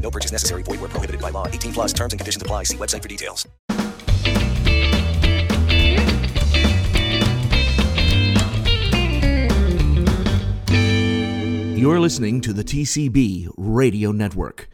[0.00, 0.64] No purchase necessary.
[0.64, 1.46] Void where prohibited by law.
[1.46, 2.64] 18 plus terms and conditions apply.
[2.64, 3.46] See website for details.
[11.80, 14.68] You're listening to the TCB Radio Network.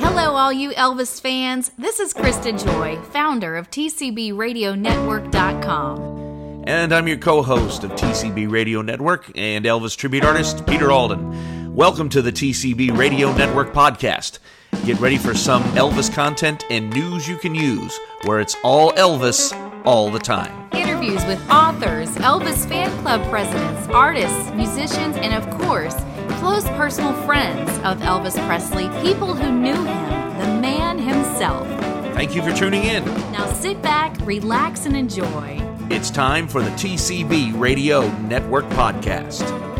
[0.00, 1.70] Hello, all you Elvis fans.
[1.78, 6.64] This is Krista Joy, founder of TCBRadioNetwork.com.
[6.64, 11.61] And I'm your co host of TCB Radio Network and Elvis tribute artist Peter Alden.
[11.72, 14.40] Welcome to the TCB Radio Network podcast.
[14.84, 19.54] Get ready for some Elvis content and news you can use, where it's all Elvis
[19.86, 20.68] all the time.
[20.72, 25.94] Interviews with authors, Elvis fan club presidents, artists, musicians, and of course,
[26.40, 31.66] close personal friends of Elvis Presley, people who knew him, the man himself.
[32.14, 33.02] Thank you for tuning in.
[33.32, 35.58] Now sit back, relax, and enjoy.
[35.88, 39.71] It's time for the TCB Radio Network podcast.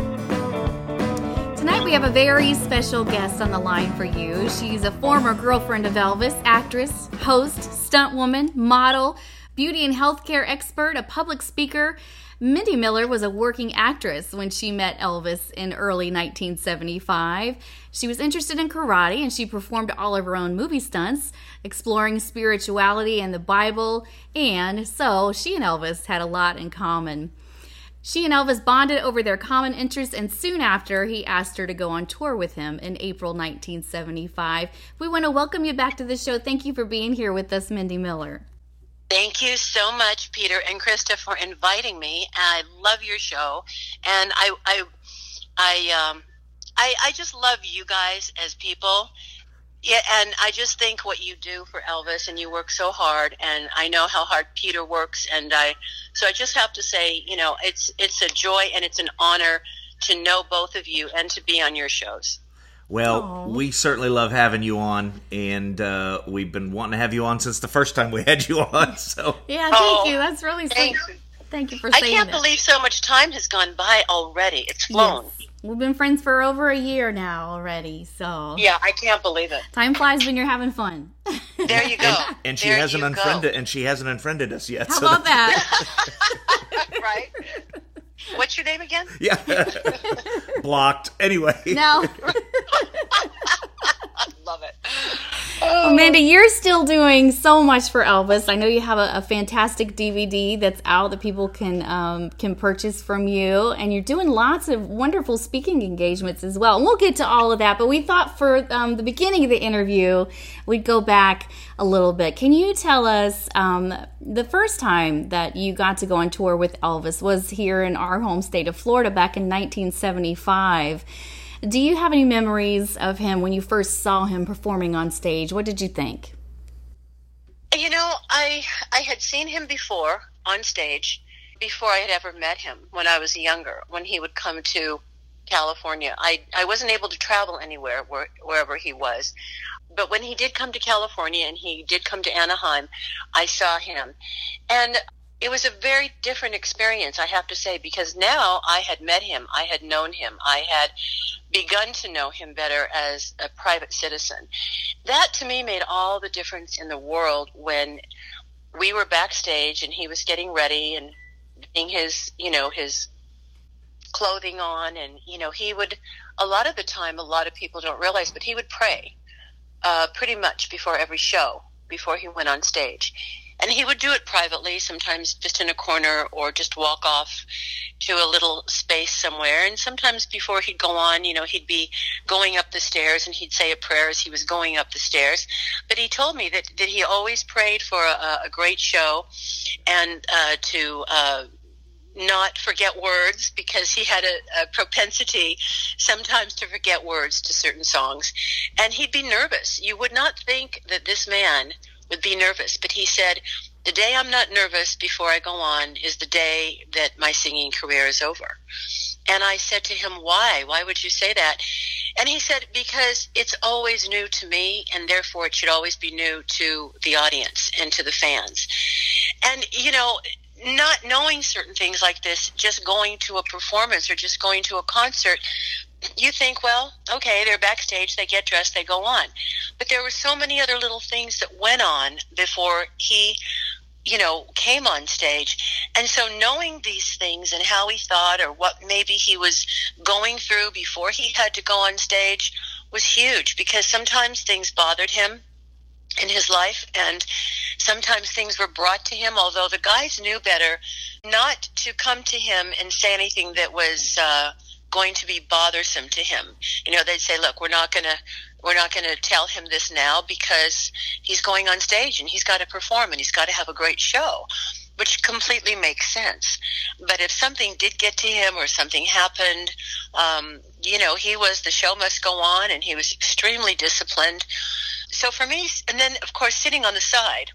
[1.63, 4.49] Tonight we have a very special guest on the line for you.
[4.49, 9.15] She's a former girlfriend of Elvis, actress, host, stunt woman, model,
[9.55, 11.97] beauty and healthcare expert, a public speaker.
[12.41, 17.55] Mindi Miller was a working actress when she met Elvis in early 1975.
[17.93, 21.31] She was interested in karate and she performed all of her own movie stunts,
[21.63, 24.05] exploring spirituality and the Bible,
[24.35, 27.31] and so she and Elvis had a lot in common.
[28.05, 31.73] She and Elvis bonded over their common interests, and soon after, he asked her to
[31.73, 34.67] go on tour with him in April 1975.
[34.99, 36.37] We want to welcome you back to the show.
[36.37, 38.41] Thank you for being here with us, Mindi Miller.
[39.09, 42.27] Thank you so much, Peter and Krista, for inviting me.
[42.35, 43.63] I love your show,
[44.05, 44.83] and I, I,
[45.57, 46.23] I, um,
[46.75, 49.11] I, I just love you guys as people.
[49.83, 53.35] Yeah, and I just think what you do for Elvis, and you work so hard,
[53.41, 55.75] and I know how hard Peter works, and I,
[56.13, 59.09] so I just have to say, you know, it's it's a joy and it's an
[59.19, 59.61] honor
[60.01, 62.39] to know both of you and to be on your shows.
[62.87, 63.47] Well, Aw.
[63.47, 67.39] we certainly love having you on, and uh, we've been wanting to have you on
[67.41, 68.95] since the first time we had you on.
[68.97, 70.17] So, Yeah, thank Oh, you.
[70.17, 70.75] That's really sweet.
[70.75, 70.97] thank
[71.49, 72.35] Thank you for I can't that.
[72.41, 74.65] believe so much time has gone by already.
[74.67, 75.25] It's flown.
[75.39, 75.47] Yes.
[75.65, 79.61] We've been friends for over a year now already, so Yeah, I can't believe it.
[79.71, 81.11] time flies when you're having fun.
[81.57, 82.13] There you go.
[82.43, 83.57] and she There hasn't unfriended, go.
[83.57, 84.87] and she hasn't unfriended us yet.
[84.89, 86.89] How so about that?
[87.01, 87.29] right?
[88.35, 89.07] What's your name again?
[89.21, 89.37] Yeah,
[90.63, 91.11] blocked.
[91.21, 92.03] Anyway, no.
[93.83, 94.75] I love it.
[95.63, 98.49] Amanda, you're still doing so much for Elvis.
[98.49, 102.55] I know you have a, a fantastic DVD that's out that people can um, can
[102.55, 106.77] purchase from you, and you're doing lots of wonderful speaking engagements as well.
[106.77, 109.49] And we'll get to all of that, but we thought for um, the beginning of
[109.49, 110.25] the interview,
[110.65, 112.35] we'd go back a little bit.
[112.35, 116.57] Can you tell us um, the first time that you got to go on tour
[116.57, 121.05] with Elvis was here in our home state of Florida back in 1975?
[121.67, 125.53] Do you have any memories of him when you first saw him performing on stage?
[125.53, 126.33] What did you think?
[127.73, 131.23] You know, I I had seen him before on stage
[131.61, 133.81] before I had ever met him when I was younger.
[133.87, 134.99] When he would come to
[135.45, 139.33] California, I I wasn't able to travel anywhere where, wherever he was,
[139.95, 142.89] but when he did come to California and he did come to Anaheim,
[143.33, 144.13] I saw him,
[144.69, 144.97] and
[145.39, 149.23] it was a very different experience, I have to say, because now I had met
[149.23, 150.91] him, I had known him, I had
[151.53, 154.47] begun to know him better as a private citizen.
[155.05, 157.99] That to me made all the difference in the world when
[158.77, 161.11] we were backstage and he was getting ready and
[161.61, 163.07] getting his, you know, his
[164.13, 165.97] clothing on and you know he would
[166.37, 169.15] a lot of the time a lot of people don't realize but he would pray
[169.81, 174.11] uh, pretty much before every show before he went on stage and he would do
[174.11, 177.45] it privately sometimes just in a corner or just walk off
[177.99, 181.89] to a little space somewhere and sometimes before he'd go on you know he'd be
[182.27, 184.99] going up the stairs and he'd say a prayer as he was going up the
[184.99, 185.47] stairs
[185.87, 189.25] but he told me that, that he always prayed for a, a great show
[189.87, 191.43] and uh, to uh,
[192.15, 195.57] not forget words because he had a, a propensity
[195.97, 198.33] sometimes to forget words to certain songs.
[198.79, 199.81] And he'd be nervous.
[199.81, 201.73] You would not think that this man
[202.13, 203.41] would be nervous, but he said,
[203.85, 207.71] The day I'm not nervous before I go on is the day that my singing
[207.71, 208.59] career is over.
[209.27, 210.63] And I said to him, why?
[210.65, 211.57] Why would you say that?
[212.19, 216.11] And he said, because it's always new to me, and therefore it should always be
[216.11, 218.67] new to the audience and to the fans.
[219.43, 220.19] And, you know,
[220.65, 224.77] not knowing certain things like this, just going to a performance or just going to
[224.77, 225.39] a concert,
[226.17, 229.25] you think, well, okay, they're backstage, they get dressed, they go on.
[229.77, 233.35] But there were so many other little things that went on before he
[234.05, 235.89] you know, came on stage.
[235.95, 239.65] And so knowing these things and how he thought or what maybe he was
[240.03, 242.51] going through before he had to go on stage
[242.91, 245.41] was huge because sometimes things bothered him
[246.21, 247.25] in his life and
[247.79, 250.79] sometimes things were brought to him although the guys knew better
[251.25, 254.51] not to come to him and say anything that was uh,
[254.93, 256.45] going to be bothersome to him
[256.85, 258.17] you know they'd say look we're not going to
[258.63, 260.91] we're not going to tell him this now because
[261.21, 263.73] he's going on stage and he's got to perform and he's got to have a
[263.73, 264.45] great show
[264.97, 266.59] which completely makes sense.
[267.07, 269.75] But if something did get to him or something happened,
[270.13, 274.45] um, you know, he was the show must go on, and he was extremely disciplined.
[275.09, 277.51] So for me, and then of course sitting on the side,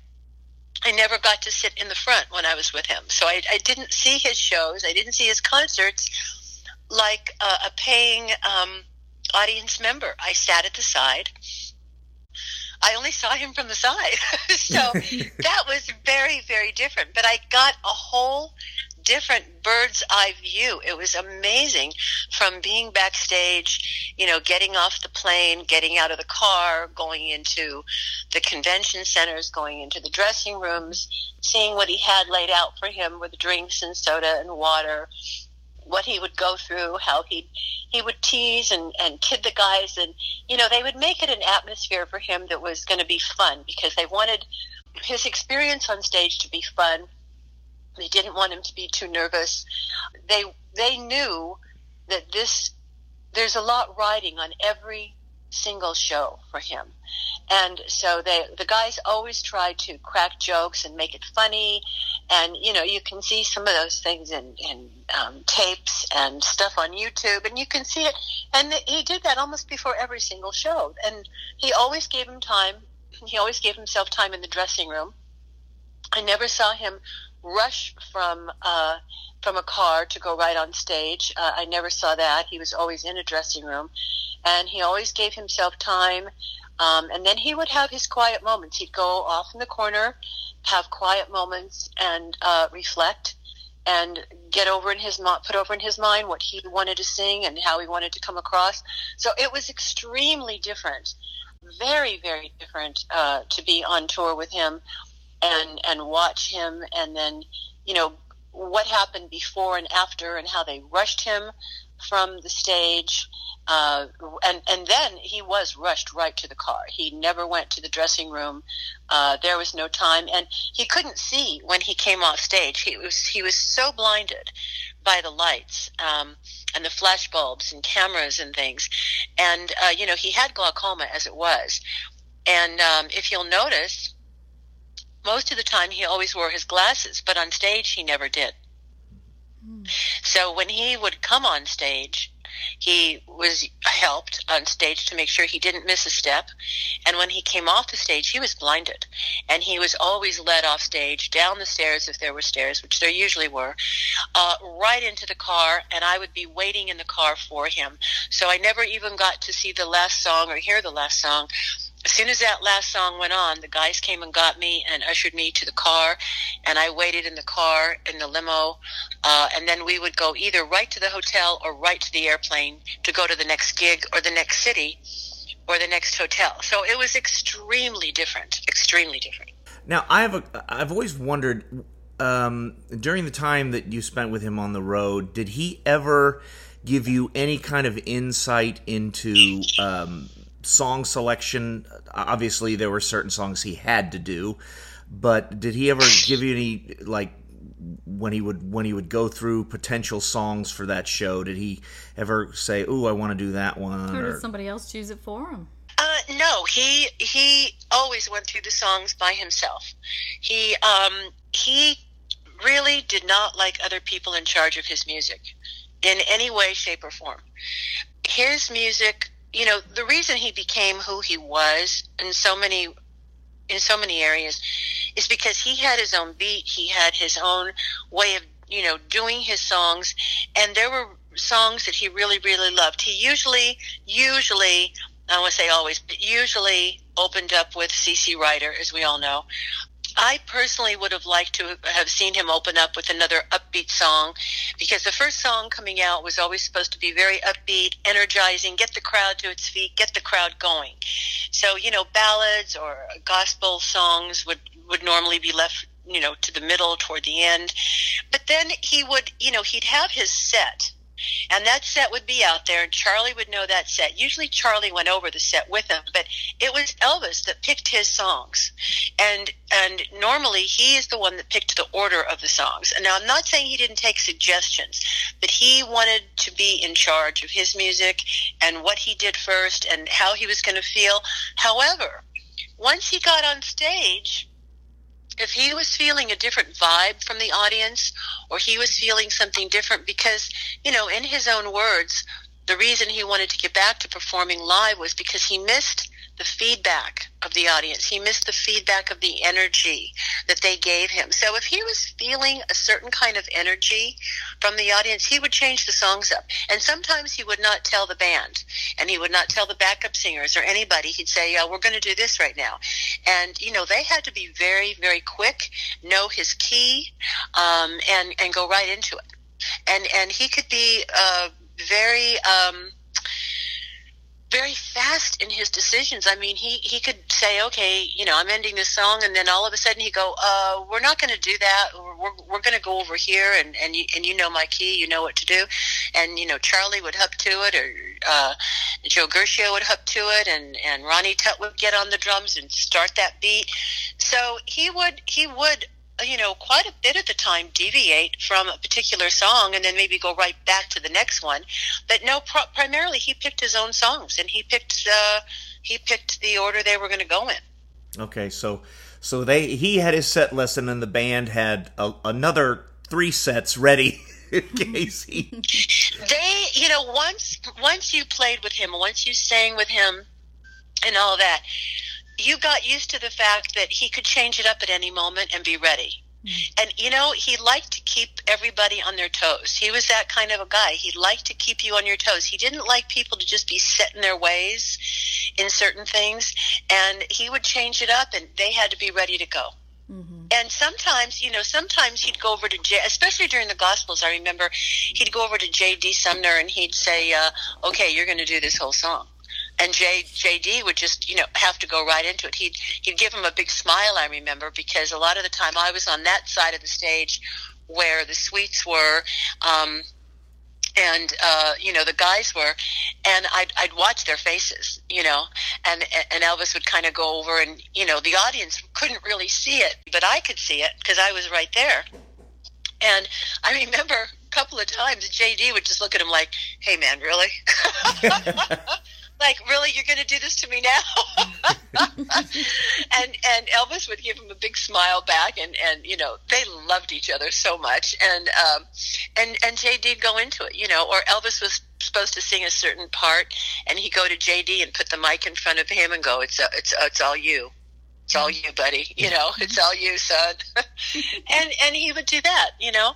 [0.85, 3.03] I never got to sit in the front when I was with him.
[3.09, 6.09] So I, I didn't see his shows, I didn't see his concerts
[6.91, 8.85] like a paying um,
[9.35, 10.15] audience member.
[10.19, 11.31] I sat at the side.
[12.81, 14.19] I only saw him from the side.
[14.49, 14.77] so
[15.39, 17.11] that was very, very different.
[17.15, 18.53] But I got a whole
[19.05, 20.81] different bird's eye view.
[20.87, 21.93] It was amazing
[22.31, 27.29] from being backstage, you know, getting off the plane, getting out of the car, going
[27.29, 27.83] into
[28.33, 31.09] the convention centers, going into the dressing rooms,
[31.41, 35.09] seeing what he had laid out for him with drinks and soda and water,
[35.89, 37.49] what he would go through, how he
[37.91, 40.15] he would tease and, and kid the guys, and
[40.49, 43.19] you know they would make it an atmosphere for him that was going to be
[43.19, 44.45] fun because they wanted
[45.03, 47.05] his experience on stage to be fun.
[47.97, 49.65] They didn't want him to be too nervous.
[50.29, 50.45] They
[50.77, 51.57] they knew
[52.09, 52.71] that this
[53.33, 55.15] there's a lot riding on every
[55.51, 56.87] single show for him.
[57.51, 61.81] And so they, the guys always try to crack jokes and make it funny.
[62.31, 66.45] And, you know, you can see some of those things in, in um, tapes and
[66.45, 68.15] stuff on YouTube, and you can see it.
[68.53, 70.95] And he did that almost before every single show.
[71.05, 72.77] And he always gave him time.
[73.27, 75.15] He always gave himself time in the dressing room.
[76.13, 77.01] I never saw him
[77.55, 78.99] rush from uh,
[79.43, 81.33] from a car to go right on stage.
[81.37, 82.47] Uh, I never saw that.
[82.51, 83.91] He was always in a dressing room,
[84.45, 86.29] and he always gave himself time.
[86.79, 88.77] Um, and then he would have his quiet moments.
[88.77, 90.15] He'd go off in the corner,
[90.63, 93.35] have quiet moments, and uh, reflect,
[93.87, 97.45] and get over in his put over in his mind what he wanted to sing
[97.47, 98.83] and how he wanted to come across.
[99.17, 101.15] So it was extremely different,
[101.79, 104.81] very very different uh, to be on tour with him,
[105.43, 107.43] and and watch him, and then
[107.85, 108.13] you know
[108.53, 111.51] what happened before and after, and how they rushed him
[112.09, 113.29] from the stage
[113.69, 114.07] uh,
[114.47, 116.81] and and then he was rushed right to the car.
[116.89, 118.63] He never went to the dressing room.
[119.11, 122.81] Uh, there was no time, and he couldn't see when he came off stage.
[122.81, 124.51] He was he was so blinded
[125.05, 126.37] by the lights um,
[126.75, 128.89] and the flash bulbs and cameras and things,
[129.37, 131.81] and uh, you know he had glaucoma as it was.
[132.47, 134.15] And um, if you'll notice,
[135.25, 138.53] most of the time he always wore his glasses, but on stage he never did.
[139.67, 139.89] Mm.
[140.23, 142.33] So when he would come on stage
[142.79, 146.49] he was helped on stage to make sure he didn't miss a step.
[147.07, 149.07] And when he came off the stage, he was blinded.
[149.49, 153.01] And he was always led off stage, down the stairs if there were stairs, which
[153.01, 153.77] there usually were,
[154.35, 155.83] uh, right into the car.
[155.91, 157.99] And I would be waiting in the car for him.
[158.31, 161.49] So I never even got to see the last song or hear the last song
[162.05, 165.03] as soon as that last song went on, the guys came and got me and
[165.11, 166.17] ushered me to the car,
[166.65, 168.79] and I waited in the car in the limo,
[169.25, 172.29] uh, and then we would go either right to the hotel or right to the
[172.29, 175.01] airplane to go to the next gig or the next city
[175.69, 176.57] or the next hotel.
[176.63, 179.53] So it was extremely different, extremely different.
[179.87, 181.85] Now I have a, I've always wondered
[182.21, 186.43] um, during the time that you spent with him on the road, did he ever
[186.85, 190.29] give you any kind of insight into um,
[190.63, 191.87] song selection?
[192.13, 194.59] Obviously, there were certain songs he had to do,
[195.11, 197.33] but did he ever give you any like
[198.05, 201.45] when he would when he would go through potential songs for that show?
[201.45, 201.81] Did he
[202.17, 204.17] ever say, "Ooh, I want to do that one"?
[204.17, 205.69] Or, or did somebody else choose it for him?
[205.99, 209.95] Uh, no, he he always went through the songs by himself.
[210.41, 211.13] He um,
[211.53, 211.97] he
[212.65, 215.41] really did not like other people in charge of his music
[216.03, 217.41] in any way, shape, or form.
[218.27, 222.89] His music you know, the reason he became who he was in so many
[223.69, 224.61] in so many areas
[225.15, 227.71] is because he had his own beat, he had his own
[228.11, 230.15] way of, you know, doing his songs
[230.57, 233.01] and there were songs that he really, really loved.
[233.01, 234.93] He usually, usually,
[235.29, 239.19] I want to say always, but usually opened up with CC Rider, as we all
[239.19, 239.45] know.
[240.21, 244.35] I personally would have liked to have seen him open up with another upbeat song
[244.77, 248.93] because the first song coming out was always supposed to be very upbeat, energizing, get
[248.95, 250.95] the crowd to its feet, get the crowd going.
[251.53, 254.59] So, you know, ballads or gospel songs would,
[254.89, 257.75] would normally be left you know to the middle toward the end
[258.33, 260.91] but then he would you know he'd have his set
[261.51, 264.19] and that set would be out there and charlie would know that set.
[264.19, 266.27] Usually charlie went over the set with him but
[266.61, 268.73] it was elvis that picked his songs.
[269.19, 272.93] And and normally he is the one that picked the order of the songs.
[272.95, 275.05] And now i'm not saying he didn't take suggestions
[275.41, 278.23] but he wanted to be in charge of his music
[278.63, 281.21] and what he did first and how he was going to feel.
[281.57, 282.25] However
[282.77, 284.49] once he got on stage
[285.41, 288.13] if he was feeling a different vibe from the audience
[288.51, 290.51] or he was feeling something different because,
[290.85, 292.25] you know, in his own words,
[292.67, 296.45] the reason he wanted to get back to performing live was because he missed the
[296.45, 298.05] feedback of the audience.
[298.05, 300.13] He missed the feedback of the energy
[300.49, 301.31] that they gave him.
[301.31, 304.17] So if he was feeling a certain kind of energy
[304.61, 306.45] from the audience, he would change the songs up.
[306.71, 308.65] And sometimes he would not tell the band
[308.99, 311.09] and he would not tell the backup singers or anybody.
[311.09, 312.79] He'd say, yeah, we're going to do this right now.
[313.27, 315.71] And, you know, they had to be very, very quick,
[316.03, 317.09] know his key,
[317.55, 319.33] um, and, and go right into it.
[319.89, 321.49] And, and he could be, uh,
[321.89, 322.91] very, um,
[324.51, 326.27] very fast in his decisions.
[326.29, 329.21] I mean, he, he could say, okay, you know, I'm ending this song.
[329.23, 331.89] And then all of a sudden he'd go, uh, we're not going to do that.
[331.95, 334.65] We're, we're, we're going to go over here and, and you, and you know my
[334.71, 335.65] key, you know what to do.
[336.15, 337.93] And, you know, Charlie would hop to it or,
[338.29, 338.55] uh,
[339.05, 342.57] Joe Guercio would hop to it and, and Ronnie Tutt would get on the drums
[342.57, 343.71] and start that beat.
[344.17, 345.87] So he would, he would
[346.25, 349.95] you know, quite a bit of the time deviate from a particular song and then
[349.95, 351.63] maybe go right back to the next one.
[352.09, 355.41] But no, pro- primarily he picked his own songs and he picked uh,
[355.83, 358.23] he picked the order they were going to go in.
[358.23, 358.83] Okay, so
[359.21, 363.31] so they he had his set list and then the band had a, another three
[363.31, 364.21] sets ready
[364.53, 365.51] in case he.
[366.29, 370.27] They, you know, once once you played with him, once you sang with him,
[371.07, 371.63] and all that
[372.39, 375.55] you got used to the fact that he could change it up at any moment
[375.55, 376.23] and be ready.
[376.45, 376.81] Mm.
[376.81, 379.77] And you know, he liked to keep everybody on their toes.
[379.77, 380.93] He was that kind of a guy.
[380.93, 382.45] He liked to keep you on your toes.
[382.45, 384.99] He didn't like people to just be set in their ways
[385.59, 386.55] in certain things.
[386.91, 389.71] And he would change it up, and they had to be ready to go.
[390.11, 390.47] Mm-hmm.
[390.53, 394.23] And sometimes, you know, sometimes he'd go over to J, especially during the Gospels.
[394.23, 396.15] I remember he'd go over to J.D.
[396.15, 397.51] Sumner and he'd say, uh,
[397.85, 399.27] "Okay, you're going to do this whole song."
[399.79, 402.55] And J, JD would just, you know, have to go right into it.
[402.55, 405.75] He'd, he'd give him a big smile, I remember, because a lot of the time
[405.77, 407.41] I was on that side of the stage
[407.87, 409.23] where the suites were,
[409.63, 410.03] um,
[410.97, 412.75] and uh, you know the guys were,
[413.27, 415.45] and I'd, I'd watch their faces, you know,
[415.87, 419.49] and and Elvis would kind of go over, and you know the audience couldn't really
[419.49, 422.05] see it, but I could see it because I was right there.
[423.01, 423.29] And
[423.63, 427.21] I remember a couple of times JD would just look at him like, "Hey man,
[427.21, 427.49] really?"
[429.41, 431.01] like really you're going to do this to me now?
[433.21, 436.63] And and elvis would give him a big smile back and and you know they
[436.87, 438.17] loved each other so much.
[438.23, 438.85] And um
[439.37, 442.71] and and jd go into it you know or elvis was supposed to sing a
[442.71, 443.55] certain part
[443.87, 446.41] and he'd go to jd and put the mic in front of him and go
[446.41, 447.71] it's uh, it's uh, it's all you
[448.29, 452.43] it's all you buddy you know it's all you son and and he would do
[452.43, 453.13] that you know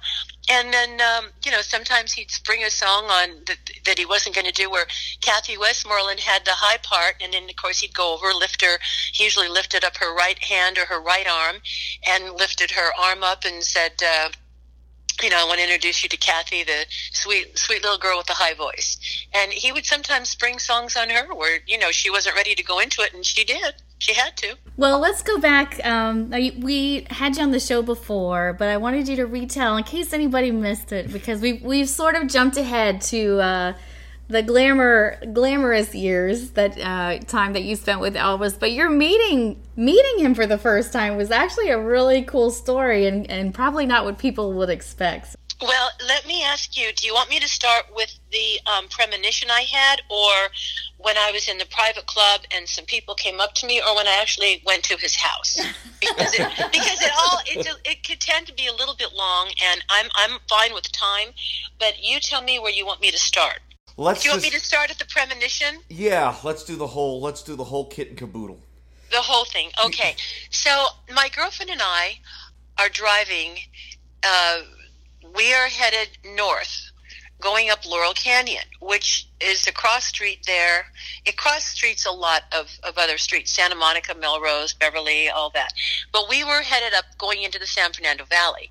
[0.50, 4.34] and then um, you know sometimes he'd spring a song on that, that he wasn't
[4.34, 4.86] going to do where
[5.20, 8.78] kathy westmoreland had the high part and then of course he'd go over lift her
[9.12, 11.56] he usually lifted up her right hand or her right arm
[12.06, 14.30] and lifted her arm up and said uh,
[15.22, 18.26] you know, I want to introduce you to Kathy, the sweet, sweet little girl with
[18.26, 19.26] the high voice.
[19.32, 22.62] And he would sometimes spring songs on her where, you know, she wasn't ready to
[22.64, 23.74] go into it, and she did.
[24.02, 24.56] She had to.
[24.76, 25.78] Well, let's go back.
[25.86, 26.30] Um,
[26.60, 30.12] we had you on the show before, but I wanted you to retell in case
[30.12, 33.72] anybody missed it because we we've sort of jumped ahead to uh,
[34.26, 38.58] the glamour glamorous years that uh, time that you spent with Elvis.
[38.58, 43.06] But your meeting meeting him for the first time was actually a really cool story
[43.06, 45.36] and, and probably not what people would expect.
[45.60, 49.48] Well, let me ask you: Do you want me to start with the um, premonition
[49.48, 50.50] I had, or
[51.02, 53.94] when I was in the private club and some people came up to me, or
[53.96, 55.56] when I actually went to his house?
[56.00, 56.40] Because it,
[56.72, 60.06] because it all it, it could tend to be a little bit long, and I'm
[60.14, 61.28] I'm fine with time.
[61.78, 63.60] But you tell me where you want me to start.
[63.96, 65.80] Let's do you just, want me to start at the premonition?
[65.88, 67.20] Yeah, let's do the whole.
[67.20, 68.60] Let's do the whole kit and caboodle.
[69.10, 69.70] The whole thing.
[69.84, 70.16] Okay.
[70.50, 72.18] so my girlfriend and I
[72.78, 73.58] are driving.
[74.24, 74.60] Uh,
[75.34, 76.91] we are headed north
[77.42, 80.86] going up Laurel Canyon, which is a cross street there.
[81.24, 85.72] It cross streets a lot of, of other streets, Santa Monica, Melrose, Beverly, all that.
[86.12, 88.70] But we were headed up going into the San Fernando Valley.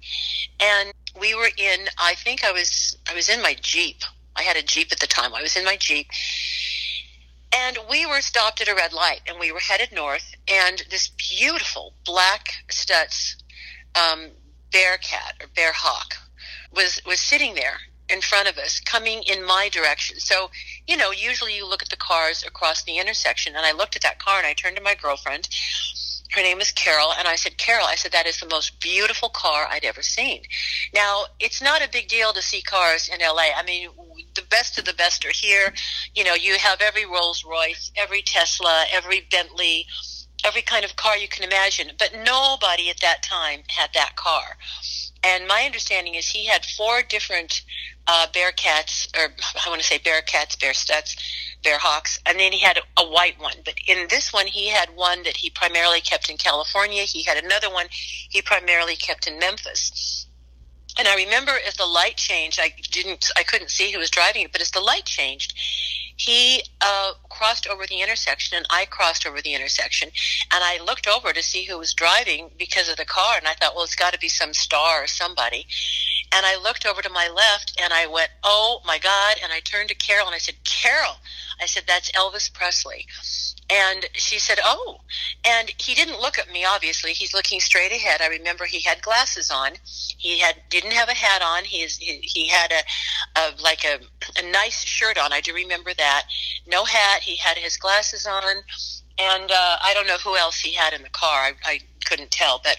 [0.59, 3.97] And we were in, I think I was, I was in my Jeep.
[4.35, 5.33] I had a Jeep at the time.
[5.33, 6.07] I was in my Jeep.
[7.53, 11.09] And we were stopped at a red light and we were headed north and this
[11.09, 13.35] beautiful black Stutz
[13.93, 14.29] um,
[14.71, 16.15] bear cat or bear hawk
[16.73, 17.77] was was sitting there
[18.11, 20.19] in front of us coming in my direction.
[20.19, 20.51] So
[20.87, 24.01] you know usually you look at the cars across the intersection and i looked at
[24.01, 25.47] that car and i turned to my girlfriend.
[26.31, 29.29] Her name is carol and i said carol i said that is the most beautiful
[29.29, 30.43] car i'd ever seen.
[30.93, 33.89] Now it's not a big deal to see cars in la i mean
[34.35, 35.73] the best of the best are here.
[36.13, 39.87] You know you have every rolls royce every tesla every bentley
[40.43, 41.91] every kind of car you can imagine.
[41.99, 44.57] But nobody at that time had that car
[45.23, 47.61] and my understanding is he had four different
[48.07, 49.33] uh, Bearcats, or
[49.65, 51.15] I want to say Bearcats, Bear Stutz,
[51.63, 53.57] Bear Hawks, and then he had a, a white one.
[53.63, 57.03] But in this one, he had one that he primarily kept in California.
[57.03, 60.25] He had another one he primarily kept in Memphis.
[60.97, 64.41] And I remember as the light changed, I didn't, I couldn't see who was driving
[64.43, 65.53] it, but as the light changed,
[66.15, 70.09] he uh, crossed over the intersection and I crossed over the intersection.
[70.53, 73.37] And I looked over to see who was driving because of the car.
[73.37, 75.65] And I thought, well, it's got to be some star or somebody.
[76.31, 79.37] And I looked over to my left and I went, oh my God.
[79.43, 81.15] And I turned to Carol and I said, Carol,
[81.61, 83.07] I said, that's Elvis Presley.
[83.71, 84.99] And she said, "Oh."
[85.45, 86.65] And he didn't look at me.
[86.65, 88.21] Obviously, he's looking straight ahead.
[88.21, 89.71] I remember he had glasses on.
[90.17, 91.63] He had didn't have a hat on.
[91.63, 93.99] He is, he, he had a, a like a,
[94.37, 95.31] a nice shirt on.
[95.31, 96.23] I do remember that.
[96.67, 97.21] No hat.
[97.21, 98.43] He had his glasses on,
[99.17, 101.43] and uh, I don't know who else he had in the car.
[101.43, 102.77] I, I couldn't tell, but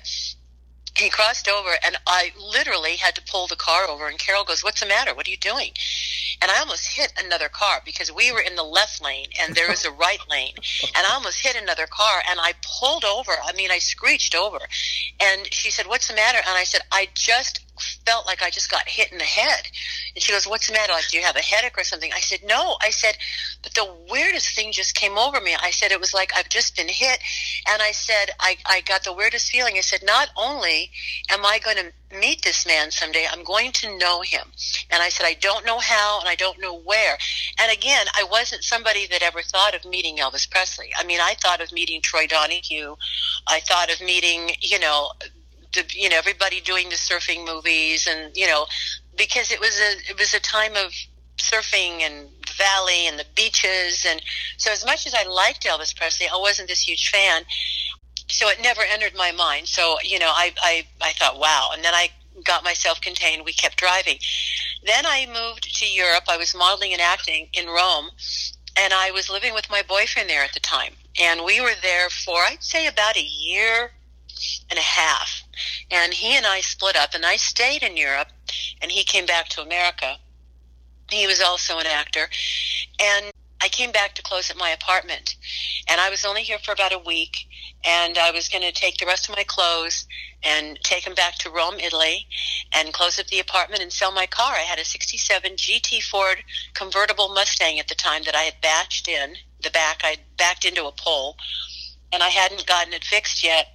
[0.97, 4.63] he crossed over and I literally had to pull the car over and Carol goes,
[4.63, 5.15] What's the matter?
[5.15, 5.73] What are you doing?
[6.41, 9.69] And I almost hit another car because we were in the left lane and there
[9.69, 10.55] was a right lane.
[10.97, 13.33] And I almost hit another car and I pulled over.
[13.45, 14.59] I mean, I screeched over.
[15.21, 16.39] And she said, What's the matter?
[16.39, 17.61] And I said, I just
[18.05, 19.69] felt like I just got hit in the head.
[20.15, 20.93] And she goes, What's the matter?
[20.93, 22.13] Like, do you have a headache or something?
[22.13, 22.77] I said, No.
[22.83, 23.17] I said,
[23.63, 25.57] But the weirdest thing just came over me.
[25.61, 27.19] I said, It was like I've just been hit.
[27.69, 29.75] And I said, I, I got the weirdest feeling.
[29.77, 30.91] I said, Not only
[31.31, 34.43] am I going to meet this man someday, I'm going to know him.
[34.91, 37.17] And I said, I don't know how and I don't know where.
[37.59, 40.91] And again, I wasn't somebody that ever thought of meeting Elvis Presley.
[40.97, 42.97] I mean, I thought of meeting Troy Donahue.
[43.49, 45.13] I thought of meeting, you know,
[45.73, 48.67] the, you know everybody doing the surfing movies and you know
[49.17, 50.93] because it was a it was a time of
[51.39, 54.07] surfing and the valley and the beaches.
[54.09, 54.23] And
[54.57, 57.43] so as much as I liked Elvis Presley I wasn't this huge fan.
[58.29, 59.69] So it never entered my mind.
[59.69, 61.71] So you know I I, I thought wow.
[61.73, 62.11] And then I
[62.45, 63.45] got myself contained.
[63.45, 64.19] We kept driving.
[64.85, 66.25] Then I moved to Europe.
[66.29, 68.11] I was modeling and acting in Rome
[68.77, 70.95] and I was living with my boyfriend there at the time.
[71.21, 73.93] And we were there for I'd say about a year
[74.71, 75.42] and a half.
[75.91, 78.29] And he and I split up, and I stayed in Europe,
[78.81, 80.17] and he came back to America.
[81.11, 82.29] He was also an actor.
[83.01, 85.37] And I came back to close at my apartment.
[85.89, 87.47] And I was only here for about a week,
[87.85, 90.07] and I was going to take the rest of my clothes
[90.43, 92.27] and take them back to Rome, Italy,
[92.73, 94.55] and close up the apartment and sell my car.
[94.55, 96.43] I had a 67 GT Ford
[96.75, 100.01] convertible Mustang at the time that I had batched in the back.
[100.03, 101.37] I'd backed into a pole,
[102.13, 103.69] and I hadn't gotten it fixed yet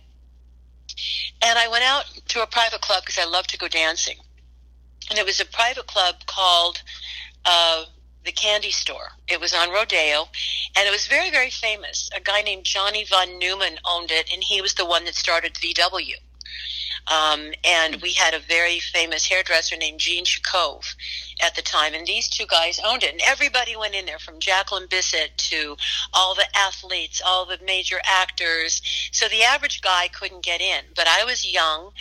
[1.41, 4.17] and I went out to a private club because I love to go dancing.
[5.10, 6.81] And it was a private club called
[7.45, 7.86] uh,
[8.25, 9.12] the Candy Store.
[9.27, 10.27] It was on Rodeo,
[10.75, 12.10] and it was very, very famous.
[12.15, 15.53] A guy named Johnny Von Neumann owned it, and he was the one that started
[15.53, 16.15] VW.
[17.07, 20.93] Um, and we had a very famous hairdresser named Gene Shacove
[21.41, 23.12] at the time, and these two guys owned it.
[23.12, 25.78] And everybody went in there, from Jacqueline Bisset to
[26.13, 28.82] all the athletes, all the major actors.
[29.12, 30.86] So the average guy couldn't get in.
[30.95, 31.91] But I was young,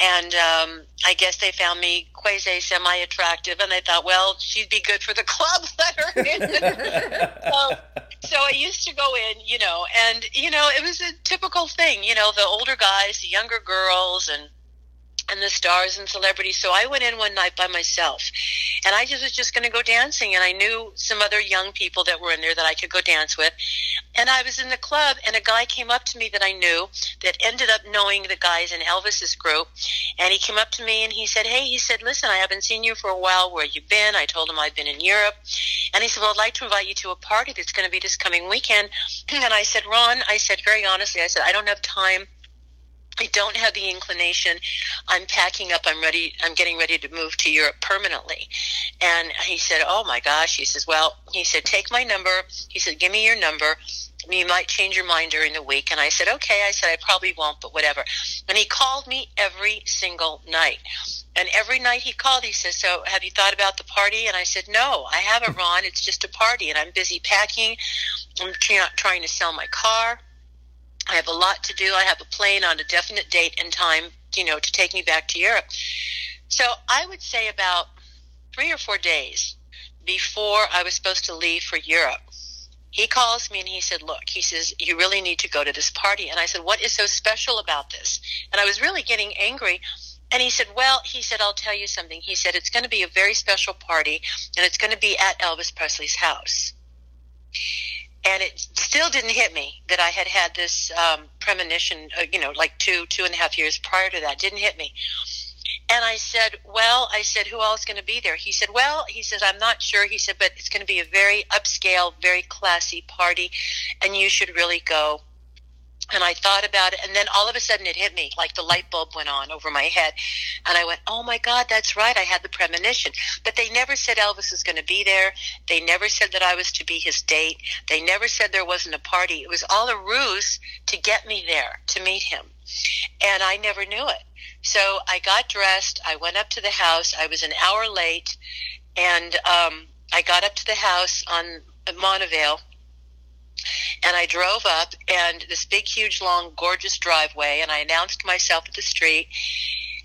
[0.00, 4.68] and um, I guess they found me quasi semi attractive, and they thought, well, she'd
[4.68, 5.64] be good for the club.
[5.78, 6.40] Let her in.
[7.52, 7.76] so,
[8.28, 11.68] so I used to go in, you know, and you know, it was a typical
[11.68, 14.48] thing, you know, the older guys, the younger girls, and
[15.30, 16.58] and the stars and celebrities.
[16.58, 18.22] So I went in one night by myself,
[18.84, 20.34] and I just was just going to go dancing.
[20.34, 23.00] And I knew some other young people that were in there that I could go
[23.00, 23.52] dance with.
[24.16, 26.52] And I was in the club, and a guy came up to me that I
[26.52, 26.88] knew
[27.22, 29.68] that ended up knowing the guys in Elvis's group.
[30.18, 32.64] And he came up to me and he said, "Hey," he said, "Listen, I haven't
[32.64, 33.50] seen you for a while.
[33.50, 35.34] Where you been?" I told him I'd been in Europe,
[35.92, 37.90] and he said, "Well, I'd like to invite you to a party that's going to
[37.90, 38.90] be this coming weekend."
[39.44, 42.28] And I said, "Ron," I said very honestly, I said, "I don't have time."
[43.20, 44.58] I don't have the inclination.
[45.08, 45.82] I'm packing up.
[45.86, 46.34] I'm ready.
[46.42, 48.48] I'm getting ready to move to Europe permanently.
[49.00, 50.56] And he said, Oh my gosh.
[50.56, 52.42] He says, Well, he said, Take my number.
[52.68, 53.76] He said, Give me your number.
[54.28, 55.90] You might change your mind during the week.
[55.90, 56.64] And I said, Okay.
[56.66, 58.04] I said, I probably won't, but whatever.
[58.48, 60.78] And he called me every single night.
[61.36, 64.26] And every night he called, he says, So have you thought about the party?
[64.26, 65.84] And I said, No, I haven't, Ron.
[65.84, 66.70] It's just a party.
[66.70, 67.76] And I'm busy packing.
[68.42, 68.52] I'm
[68.96, 70.18] trying to sell my car.
[71.08, 71.92] I have a lot to do.
[71.94, 74.04] I have a plane on a definite date and time,
[74.36, 75.66] you know, to take me back to Europe.
[76.48, 77.86] So I would say about
[78.54, 79.56] three or four days
[80.04, 82.20] before I was supposed to leave for Europe,
[82.90, 85.72] he calls me and he said, Look, he says, you really need to go to
[85.72, 86.28] this party.
[86.28, 88.20] And I said, What is so special about this?
[88.52, 89.80] And I was really getting angry.
[90.30, 92.20] And he said, Well, he said, I'll tell you something.
[92.20, 94.22] He said, It's going to be a very special party
[94.56, 96.72] and it's going to be at Elvis Presley's house.
[98.26, 102.40] And it still didn't hit me that I had had this um, premonition, uh, you
[102.40, 104.38] know, like two, two and a half years prior to that.
[104.38, 104.92] Didn't hit me.
[105.90, 108.36] And I said, well, I said, who else is going to be there?
[108.36, 110.06] He said, well, he said, I'm not sure.
[110.06, 113.50] He said, but it's going to be a very upscale, very classy party,
[114.02, 115.20] and you should really go.
[116.12, 118.54] And I thought about it, and then all of a sudden it hit me like
[118.54, 120.12] the light bulb went on over my head.
[120.66, 122.16] And I went, Oh my God, that's right.
[122.16, 123.12] I had the premonition.
[123.42, 125.32] But they never said Elvis was going to be there.
[125.68, 127.56] They never said that I was to be his date.
[127.88, 129.42] They never said there wasn't a party.
[129.42, 132.46] It was all a ruse to get me there to meet him.
[133.22, 134.24] And I never knew it.
[134.62, 136.00] So I got dressed.
[136.06, 137.14] I went up to the house.
[137.18, 138.36] I was an hour late.
[138.96, 142.60] And um, I got up to the house on Monovale
[144.02, 148.64] and I drove up and this big, huge, long, gorgeous driveway, and I announced myself
[148.68, 149.28] at the street,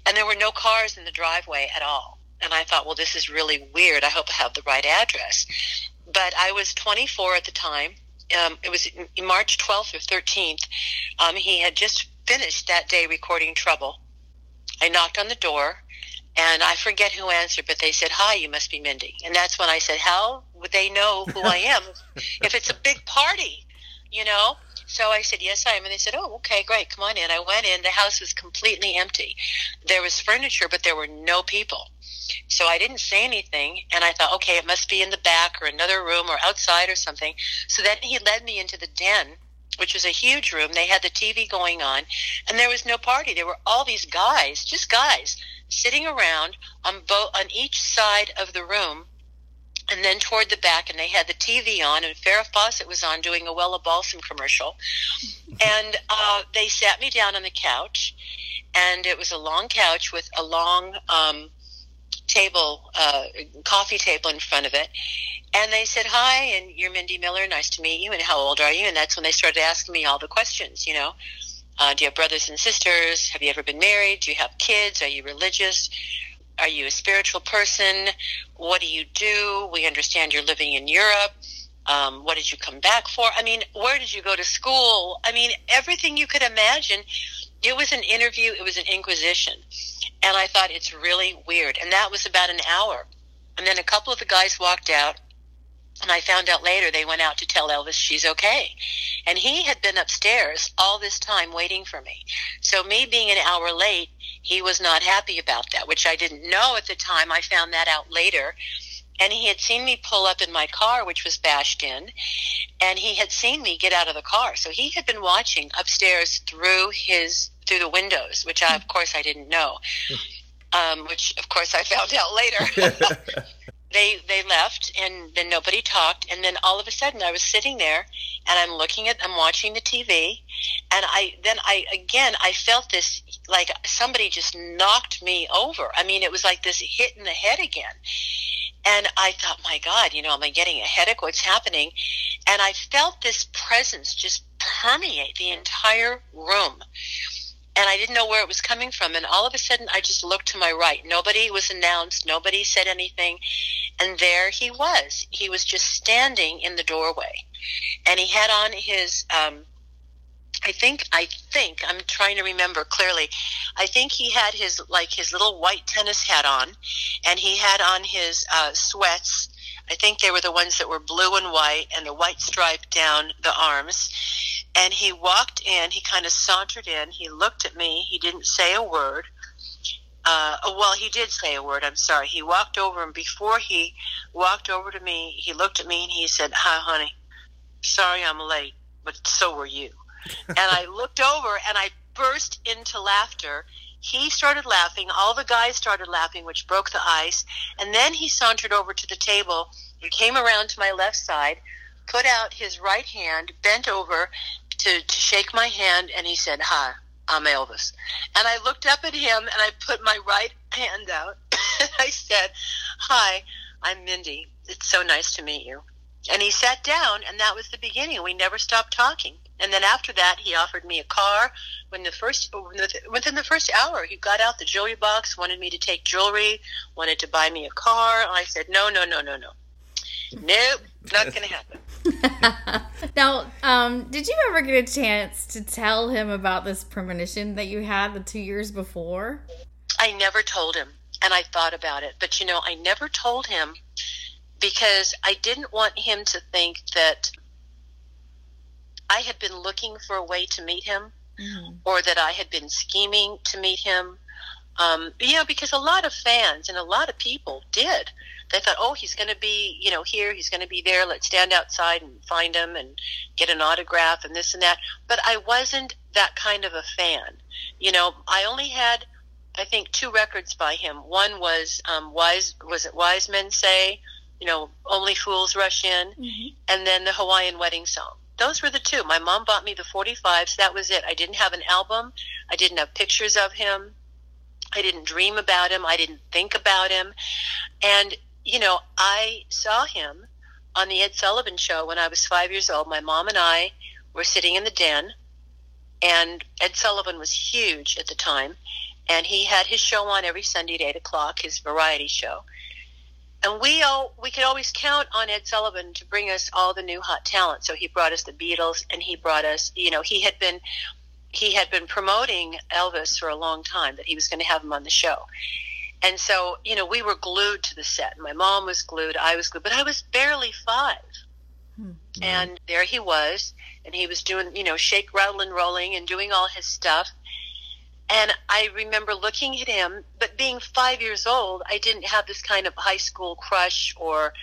[0.06, 2.20] and there were no cars in the driveway at all.
[2.42, 4.04] And I thought, well, this is really weird.
[4.04, 5.46] I hope I have the right address.
[6.12, 7.92] But I was 24 at the time.
[8.38, 8.88] Um, it was
[9.22, 10.68] March 12th or 13th.
[11.20, 14.00] Um, he had just finished that day recording Trouble.
[14.82, 15.84] I knocked on the door,
[16.38, 19.16] and I forget who answered, but they said, Hi, you must be Mindi.
[19.26, 21.82] And that's when I said, How would they know who I am
[22.16, 23.66] if it's a big party,
[24.12, 24.56] you know?
[24.86, 25.84] So I said, Yes, I am.
[25.84, 26.90] And they said, Oh, okay, great.
[26.90, 27.30] Come on in.
[27.32, 27.82] I went in.
[27.82, 29.36] The house was completely empty.
[29.86, 31.90] There was furniture, but there were no people.
[32.48, 33.82] So I didn't say anything.
[33.94, 36.90] And I thought, okay, it must be in the back or another room or outside
[36.90, 37.34] or something.
[37.68, 39.38] So then he led me into the den
[39.80, 40.72] which was a huge room.
[40.74, 42.04] They had the TV going on,
[42.48, 43.34] and there was no party.
[43.34, 45.38] There were all these guys, just guys,
[45.70, 49.06] sitting around on both on each side of the room
[49.92, 53.04] and then toward the back and they had the TV on and Farrah Fawcett was
[53.04, 54.76] on doing a Wella Balsam commercial
[55.66, 58.16] and uh, they sat me down on the couch
[58.76, 61.50] and it was a long couch with a long um,
[62.30, 63.24] table uh,
[63.66, 64.88] coffee table in front of it
[65.54, 68.62] and they said hi and you're Mindi Miller nice to meet you and how old
[68.62, 71.14] are you and that's when they started asking me all the questions you know
[71.80, 73.30] uh, do you have brothers and sisters?
[73.30, 74.20] Have you ever been married?
[74.20, 75.02] Do you have kids?
[75.02, 75.90] Are you religious?
[76.60, 78.10] Are you a spiritual person?
[78.58, 79.70] What do you do?
[79.72, 81.32] We understand you're living in Europe.
[81.86, 83.26] Um, what did you come back for?
[83.36, 85.22] I mean, where did you go to school?
[85.24, 87.00] I mean, everything you could imagine.
[87.62, 88.52] It was an interview.
[88.52, 89.56] It was an inquisition.
[90.24, 91.78] And I thought it's really weird.
[91.82, 93.06] And that was about an hour.
[93.58, 95.20] And then a couple of the guys walked out
[96.02, 98.76] and I found out later they went out to tell Elvis she's okay.
[99.26, 102.26] And he had been upstairs all this time waiting for me.
[102.62, 104.10] So me being an hour late,
[104.42, 107.32] he was not happy about that, which I didn't know at the time.
[107.32, 108.56] I found that out later.
[109.20, 112.12] And he had seen me pull up in my car, which was bashed in,
[112.82, 114.56] and he had seen me get out of the car.
[114.56, 119.14] So he had been watching upstairs through his through the windows, which I, of course
[119.16, 119.78] I didn't know.
[120.72, 123.42] Um, which of course I found out later.
[123.92, 127.42] they they left and then nobody talked and then all of a sudden I was
[127.42, 128.06] sitting there
[128.48, 130.42] and I'm looking at I'm watching the TV
[130.92, 135.90] and I then I again I felt this like somebody just knocked me over.
[135.96, 137.94] I mean it was like this hit in the head again.
[138.86, 141.22] And I thought, my God, you know, am I getting a headache?
[141.22, 141.92] What's happening?
[142.48, 146.82] And I felt this presence just permeate the entire room
[147.80, 149.16] and I didn't know where it was coming from.
[149.16, 151.02] And all of a sudden, I just looked to my right.
[151.06, 152.26] Nobody was announced.
[152.26, 153.40] Nobody said anything.
[154.02, 155.26] And there he was.
[155.30, 157.46] He was just standing in the doorway.
[158.06, 159.64] And he had on his, um,
[160.66, 163.30] I think, I think, I'm trying to remember clearly.
[163.78, 166.70] I think he had his, like, his little white tennis hat on.
[167.26, 169.50] And he had on his uh, sweats.
[169.90, 172.90] I think they were the ones that were blue and white and the white stripe
[172.92, 174.10] down the arms
[174.76, 178.46] and he walked in, he kind of sauntered in, he looked at me, he didn't
[178.46, 179.26] say a word.
[180.26, 182.28] Uh, oh, well, he did say a word, I'm sorry.
[182.28, 183.94] He walked over, and before he
[184.34, 187.14] walked over to me, he looked at me and he said, Hi, honey.
[187.82, 189.90] Sorry I'm late, but so were you.
[190.48, 193.66] And I looked over and I burst into laughter.
[194.00, 195.10] He started laughing.
[195.10, 197.46] All the guys started laughing, which broke the ice.
[197.80, 199.70] And then he sauntered over to the table
[200.02, 201.58] and came around to my left side,
[202.08, 204.30] put out his right hand, bent over
[204.80, 206.94] to, to shake my hand, and he said, Hi,
[207.28, 207.94] I'm Elvis.
[208.36, 211.38] And I looked up at him and I put my right hand out.
[211.82, 212.52] and I said,
[213.02, 213.44] Hi,
[213.84, 214.48] I'm Mindi.
[214.68, 215.82] It's so nice to meet you.
[216.32, 218.22] And he sat down, and that was the beginning.
[218.24, 219.36] We never stopped talking.
[219.60, 221.52] And then after that, he offered me a car.
[221.90, 222.54] When the first
[223.12, 226.62] within the first hour, he got out the jewelry box, wanted me to take jewelry,
[226.96, 228.26] wanted to buy me a car.
[228.30, 229.52] I said, no, no, no, no, no,
[230.42, 231.80] nope, not going to happen.
[233.16, 237.68] now, um, did you ever get a chance to tell him about this premonition that
[237.68, 239.42] you had the two years before?
[240.00, 240.90] I never told him,
[241.22, 243.74] and I thought about it, but you know, I never told him
[244.60, 247.32] because I didn't want him to think that
[249.10, 251.76] I had been looking for a way to meet him mm-hmm.
[251.86, 254.18] or that I had been scheming to meet him.
[254.78, 258.12] Um, you know, because a lot of fans and a lot of people did.
[258.52, 261.06] They thought, oh, he's going to be, you know, here, he's going to be there.
[261.06, 262.90] Let's stand outside and find him and
[263.36, 264.78] get an autograph and this and that.
[265.08, 267.38] But I wasn't that kind of a fan.
[267.80, 269.06] You know, I only had,
[269.58, 270.98] I think, two records by him.
[270.98, 274.00] One was um, Wise, was it Wise Men Say?
[274.40, 276.56] you know, Only Fools Rush In, mm-hmm.
[276.68, 278.14] and then the Hawaiian Wedding Song.
[278.40, 279.04] Those were the two.
[279.04, 280.56] My mom bought me the 45s.
[280.56, 281.04] That was it.
[281.06, 282.14] I didn't have an album.
[282.50, 283.94] I didn't have pictures of him.
[284.74, 285.86] I didn't dream about him.
[285.86, 287.14] I didn't think about him.
[287.84, 290.28] And, you know, I saw him
[290.74, 292.88] on the Ed Sullivan show when I was five years old.
[292.88, 293.74] My mom and I
[294.14, 295.12] were sitting in the den,
[296.02, 298.56] and Ed Sullivan was huge at the time.
[299.10, 302.44] And he had his show on every Sunday at 8 o'clock, his variety show
[303.44, 306.82] and we all we could always count on Ed Sullivan to bring us all the
[306.82, 307.64] new hot talent.
[307.64, 310.60] So he brought us the Beatles, and he brought us, you know, he had been
[311.32, 314.64] he had been promoting Elvis for a long time that he was going to have
[314.64, 315.26] him on the show.
[316.02, 318.18] And so, you know, we were glued to the set.
[318.20, 320.96] My mom was glued, I was glued, but I was barely 5
[321.76, 321.92] hmm.
[322.22, 323.54] And there he was,
[323.86, 327.12] and he was doing, you know, shake, rattle, and rolling, and doing all his stuff.
[328.10, 332.42] And I remember looking at him, but being five years old, I didn't have this
[332.42, 334.34] kind of high school crush or,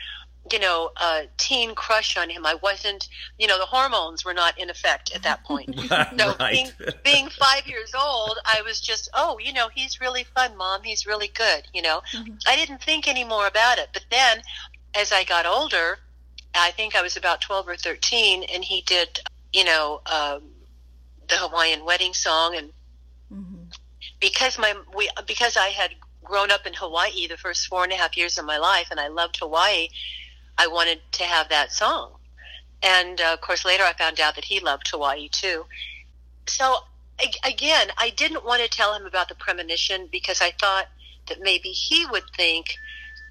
[0.52, 2.46] you know, a teen crush on him.
[2.46, 5.74] I wasn't, you know, the hormones were not in effect at that point.
[5.88, 6.52] so right.
[6.52, 6.70] being,
[7.02, 10.84] being five years old, I was just, oh, you know, he's really fun, mom.
[10.84, 11.66] He's really good.
[11.74, 12.34] You know, mm-hmm.
[12.46, 13.88] I didn't think any more about it.
[13.92, 14.42] But then
[14.94, 15.98] as I got older,
[16.54, 19.20] I think I was about 12 or 13, and he did,
[19.52, 20.42] you know, um,
[21.28, 22.70] the Hawaiian wedding song and
[24.26, 25.92] because my we because I had
[26.24, 28.98] grown up in Hawaii the first four and a half years of my life, and
[28.98, 29.88] I loved Hawaii.
[30.58, 32.16] I wanted to have that song,
[32.82, 35.66] and uh, of course later I found out that he loved Hawaii too.
[36.46, 36.78] So
[37.44, 40.88] again, I didn't want to tell him about the premonition because I thought
[41.28, 42.74] that maybe he would think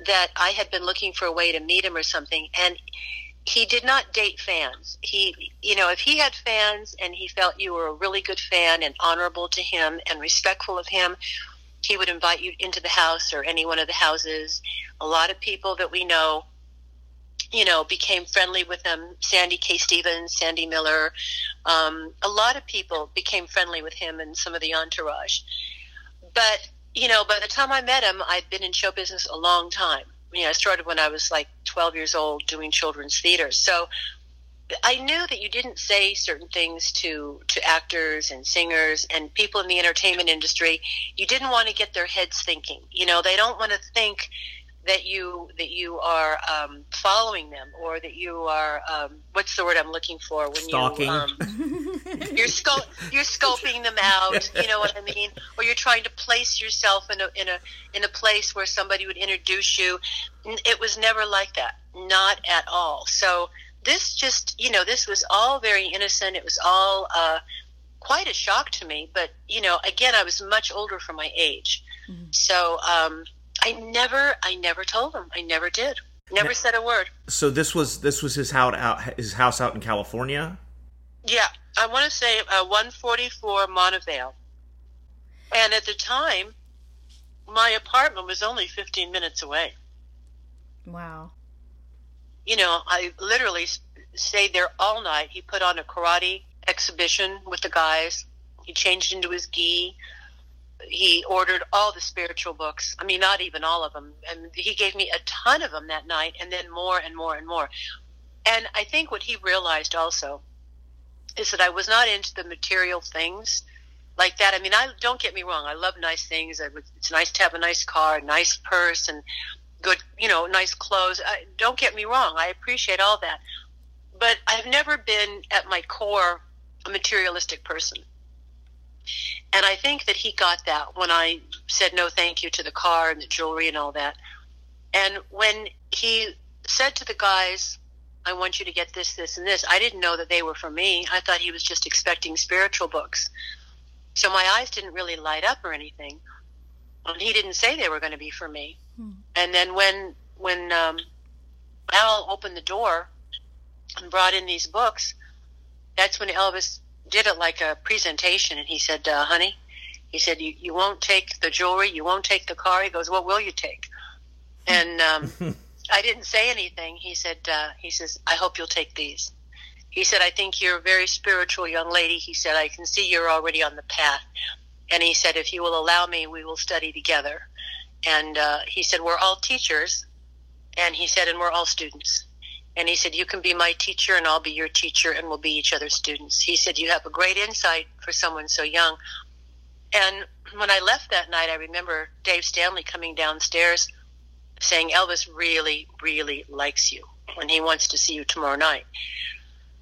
[0.05, 2.77] that I had been looking for a way to meet him or something, and
[3.45, 4.97] he did not date fans.
[5.01, 8.39] He, you know, if he had fans and he felt you were a really good
[8.39, 11.15] fan and honorable to him and respectful of him,
[11.81, 14.62] he would invite you into the house or any one of the houses.
[14.99, 16.45] A lot of people that we know,
[17.51, 19.15] you know, became friendly with him.
[19.19, 19.77] Sandy K.
[19.77, 21.13] Stevens, Sandy Miller,
[21.65, 25.41] um, a lot of people became friendly with him and some of the entourage.
[26.34, 29.38] But you know, by the time I met him, I'd been in show business a
[29.38, 33.19] long time you know, I started when I was like 12 years old doing children's
[33.19, 33.51] theater.
[33.51, 33.87] So
[34.83, 39.61] I knew that you didn't say certain things to to actors and singers and people
[39.61, 40.81] in the entertainment industry.
[41.15, 42.81] You didn't want to get their heads thinking.
[42.91, 44.29] You know, they don't want to think
[44.85, 49.65] that you that you are um, following them or that you are um, what's the
[49.65, 51.05] word I'm looking for when Stalking.
[51.05, 51.37] you um,
[52.35, 54.51] you're sco- you're scoping them out.
[54.55, 55.31] You know what I mean?
[55.57, 57.59] Or you're trying to place yourself in a in a
[57.93, 59.99] in a place where somebody would introduce you.
[60.45, 63.05] It was never like that, not at all.
[63.07, 63.49] So
[63.83, 66.35] this just you know this was all very innocent.
[66.35, 67.07] It was all.
[67.15, 67.39] Uh,
[68.01, 71.31] quite a shock to me but you know again i was much older for my
[71.35, 72.25] age mm-hmm.
[72.29, 73.23] so um,
[73.65, 75.25] I never, I never told him.
[75.36, 75.97] I never did.
[76.32, 77.10] Never said a word.
[77.28, 80.58] So this was this was his house out his house out in California.
[81.25, 81.47] Yeah,
[81.78, 84.34] I want to say uh, 144 Monovale.
[85.56, 86.54] And at the time,
[87.47, 89.73] my apartment was only 15 minutes away.
[90.86, 91.32] Wow.
[92.45, 93.65] You know, I literally
[94.13, 95.30] stayed there all night.
[95.32, 98.25] He put on a karate exhibition with the guys.
[98.63, 99.95] He changed into his gi
[100.89, 102.95] he ordered all the spiritual books.
[102.99, 104.13] I mean, not even all of them.
[104.29, 107.35] And he gave me a ton of them that night, and then more and more
[107.35, 107.69] and more.
[108.45, 110.41] And I think what he realized also
[111.37, 113.63] is that I was not into the material things
[114.17, 114.53] like that.
[114.53, 115.65] I mean, I don't get me wrong.
[115.65, 116.61] I love nice things.
[116.97, 119.23] It's nice to have a nice car, a nice purse, and
[119.81, 121.21] good, you know, nice clothes.
[121.25, 122.35] I, don't get me wrong.
[122.37, 123.39] I appreciate all that,
[124.17, 126.41] but I've never been at my core
[126.85, 127.97] a materialistic person.
[129.53, 132.71] And I think that he got that when I said no thank you to the
[132.71, 134.15] car and the jewelry and all that.
[134.93, 136.35] And when he
[136.67, 137.77] said to the guys,
[138.25, 140.55] I want you to get this, this, and this, I didn't know that they were
[140.55, 141.05] for me.
[141.11, 143.29] I thought he was just expecting spiritual books.
[144.15, 146.19] So my eyes didn't really light up or anything.
[147.05, 148.77] And he didn't say they were going to be for me.
[148.97, 149.11] Hmm.
[149.35, 150.97] And then when when um,
[151.93, 153.09] Al opened the door
[154.01, 155.13] and brought in these books,
[155.95, 158.57] that's when Elvis did it like a presentation.
[158.57, 159.55] And he said, uh, "Honey,"
[160.09, 163.09] he said, "you you won't take the jewelry, you won't take the car." He goes,
[163.09, 163.87] "What will you take?"
[164.67, 165.31] And um,
[165.91, 166.95] I didn't say anything.
[166.95, 169.31] He said, uh, "He says, I hope you'll take these."
[169.95, 172.17] He said, I think you're a very spiritual young lady.
[172.17, 174.21] He said, I can see you're already on the path.
[174.91, 177.47] And he said, if you will allow me, we will study together.
[178.05, 180.05] And uh, he said, we're all teachers.
[180.77, 182.25] And he said, and we're all students.
[182.77, 185.38] And he said, you can be my teacher and I'll be your teacher and we'll
[185.38, 186.41] be each other's students.
[186.41, 188.97] He said, you have a great insight for someone so young.
[189.93, 190.25] And
[190.57, 193.88] when I left that night, I remember Dave Stanley coming downstairs
[194.59, 197.05] saying, Elvis really, really likes you
[197.39, 198.85] and he wants to see you tomorrow night.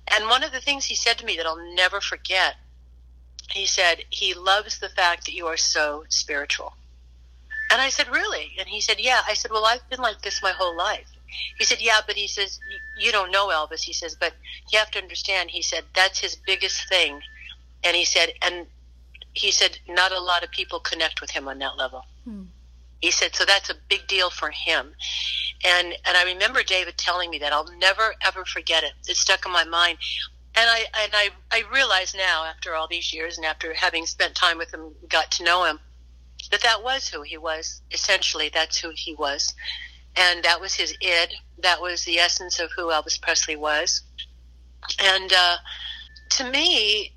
[0.10, 2.56] And one of the things he said to me that I'll never forget,
[3.50, 6.74] he said, he loves the fact that you are so spiritual.
[7.72, 8.52] And I said, really?
[8.60, 9.22] And he said, yeah.
[9.28, 11.08] I said, well, I've been like this my whole life.
[11.58, 12.60] He said, yeah, but he says,
[13.00, 13.82] you don't know Elvis.
[13.82, 14.34] He says, but
[14.72, 17.20] you have to understand, he said, that's his biggest thing.
[17.84, 18.68] And he said, and
[19.34, 22.04] he said, not a lot of people connect with him on that level.
[22.24, 22.44] Hmm.
[23.02, 24.94] He said, so that's a big deal for him.
[25.66, 27.52] And, and I remember David telling me that.
[27.52, 28.94] I'll never, ever forget it.
[29.08, 29.98] It stuck in my mind.
[30.56, 34.36] And I, and I, I realize now, after all these years and after having spent
[34.36, 35.80] time with him, got to know him,
[36.52, 37.82] that that was who he was.
[37.92, 39.54] Essentially, that's who he was.
[40.16, 41.34] And that was his id.
[41.60, 44.02] That was the essence of who Elvis Presley was.
[45.02, 45.58] And uh,
[46.32, 47.16] to me,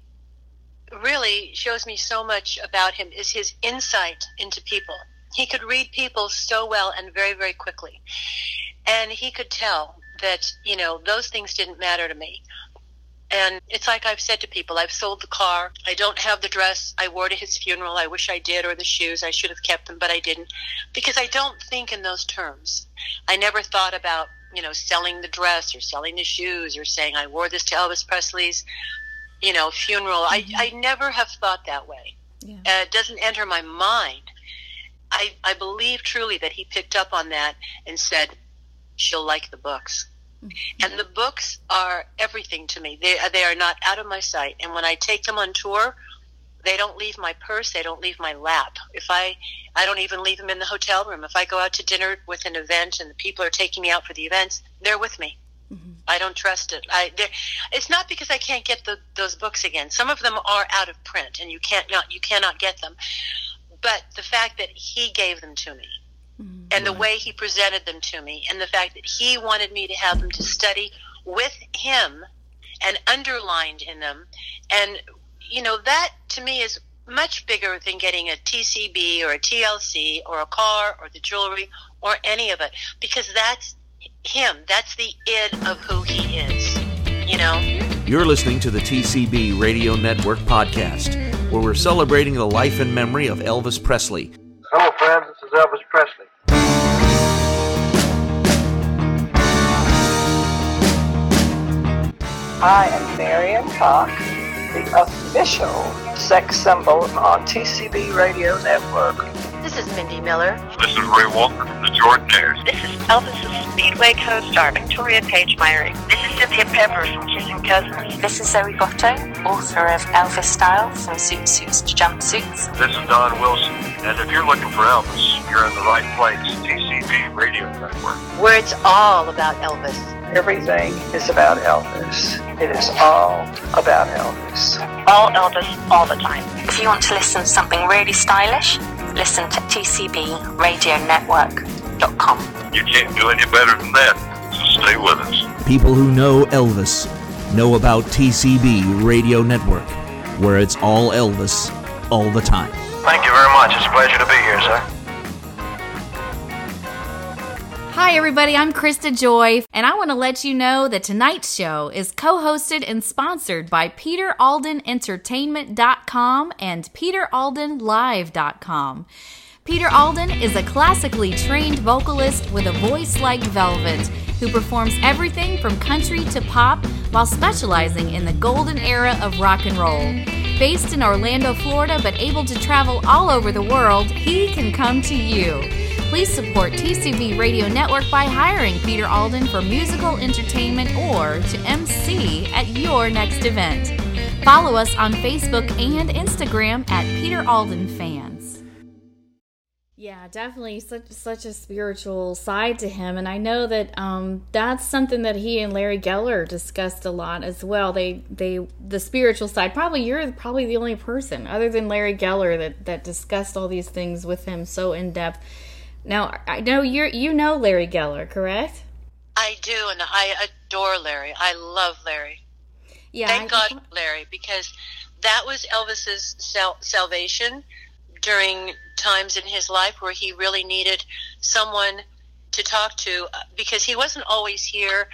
[1.03, 4.95] really shows me so much about him is his insight into people
[5.37, 8.01] he could read people so well and very, very quickly.
[8.87, 12.43] And he could tell that, you know, those things didn't matter to me.
[13.31, 15.73] And it's like I've said to people, I've sold the car.
[15.87, 17.97] I don't have the dress I wore to his funeral.
[17.97, 19.23] I wish I did, or the shoes.
[19.23, 20.53] I should have kept them, but I didn't.
[20.95, 22.86] Because I don't think in those terms.
[23.29, 27.17] I never thought about, you know, selling the dress or selling the shoes or saying
[27.17, 28.65] I wore this to Elvis Presley's,
[29.43, 30.25] you know, funeral.
[30.25, 30.57] Mm-hmm.
[30.57, 32.17] I, I never have thought that way.
[32.41, 32.57] Yeah.
[32.67, 34.23] Uh, it doesn't enter my mind.
[35.11, 37.55] I, I believe truly that he picked up on that
[37.87, 38.31] and said,
[38.97, 40.09] she'll like the books.
[40.45, 40.85] Mm-hmm.
[40.85, 42.99] And the books are everything to me.
[43.01, 44.57] They, they are not out of my sight.
[44.61, 45.97] And when I take them on tour,
[46.67, 47.73] they don't leave my purse.
[47.73, 48.77] They don't leave my lap.
[48.93, 49.37] If I,
[49.75, 51.25] I don't even leave them in the hotel room.
[51.25, 53.91] If I go out to dinner with an event and the people are taking me
[53.91, 55.39] out for the events, they're with me.
[55.73, 55.93] Mm-hmm.
[56.07, 56.87] I don't trust it.
[56.91, 57.11] I,
[57.73, 59.91] it's not because I can't get the, those books again.
[59.91, 62.95] Some of them are out of print, and you can't not you cannot get them
[63.87, 65.87] but the fact that he gave them to me
[66.41, 66.67] mm-hmm.
[66.73, 69.87] and the way he presented them to me and the fact that he wanted me
[69.87, 70.91] to have them to study
[71.25, 72.25] with him
[72.85, 74.27] and underlined in them
[74.71, 75.01] and
[75.49, 80.21] you know that to me is much bigger than getting a TCB or a TLC
[80.27, 81.69] or a car or the jewelry
[82.01, 83.77] or any of it because that's
[84.25, 86.77] him that's the id of who he is
[87.31, 87.59] you know
[88.07, 91.15] you're listening to the TCB Radio Network podcast
[91.51, 94.33] where we're celebrating the life and memory of Elvis Presley.
[94.73, 95.27] Hello, friends.
[95.41, 96.27] This is Elvis Presley.
[102.63, 104.13] I am Marion Cox,
[104.85, 105.85] the official
[106.17, 109.17] sex symbol on TCB Radio Network.
[109.77, 110.57] This is Mindi Miller.
[110.81, 112.65] This is Ray Walker from the Jordanaires.
[112.65, 115.93] This is Elvis's Speedway co-star Victoria Paige Meyerink.
[116.09, 118.19] This is Cynthia Peppers from Kissing Cousins.
[118.23, 119.12] This is Zoey Goto,
[119.47, 122.73] author of Elvis Style from Zoot Suits to Jumpsuits.
[122.79, 126.57] This is Don Wilson, and if you're looking for Elvis, you're in the right place.
[126.65, 128.17] TCB Radio Network.
[128.41, 129.95] Where it's all about Elvis.
[130.35, 132.41] Everything is about Elvis.
[132.59, 133.43] It is all
[133.79, 134.81] about Elvis.
[135.07, 136.43] All Elvis, all the time.
[136.66, 138.79] If you want to listen to something really stylish,
[139.17, 142.39] listen to tcbradionetwork.com.
[142.75, 144.17] You can't do any better than that,
[144.53, 145.45] so stay with us.
[145.67, 147.07] People who know Elvis
[147.55, 149.89] know about TCB Radio Network,
[150.39, 151.71] where it's all Elvis
[152.11, 152.71] all the time.
[153.03, 153.75] Thank you very much.
[153.75, 154.83] It's a pleasure to be here, sir.
[157.97, 158.55] Hi, everybody.
[158.55, 162.34] I'm Krista Joy, and I want to let you know that tonight's show is co
[162.34, 169.07] hosted and sponsored by PeterAldenEntertainment.com and PeterAldenLive.com.
[169.64, 174.07] Peter Alden is a classically trained vocalist with a voice like velvet
[174.40, 179.64] who performs everything from country to pop while specializing in the golden era of rock
[179.64, 180.12] and roll.
[180.59, 185.01] Based in Orlando, Florida, but able to travel all over the world, he can come
[185.01, 185.62] to you.
[186.09, 192.47] Please support TCB Radio Network by hiring Peter Alden for musical entertainment or to MC
[192.53, 194.01] at your next event.
[194.45, 198.63] Follow us on Facebook and Instagram at Peter Alden Fans.
[199.97, 204.85] Yeah, definitely such such a spiritual side to him, and I know that um, that's
[204.85, 207.93] something that he and Larry Geller discussed a lot as well.
[207.93, 209.75] They they the spiritual side.
[209.75, 213.89] Probably you're probably the only person other than Larry Geller that that discussed all these
[213.89, 215.43] things with him so in depth.
[216.07, 218.85] Now, I know you you know Larry Geller, correct?
[219.37, 221.35] I do, and I adore Larry.
[221.37, 222.43] I love Larry.
[223.13, 224.73] Yeah, thank I, God, Larry, because
[225.23, 227.65] that was Elvis's sal- salvation
[228.23, 231.05] during times in his life where he really needed
[231.41, 232.01] someone
[232.53, 235.09] to talk to, uh, because he wasn't always here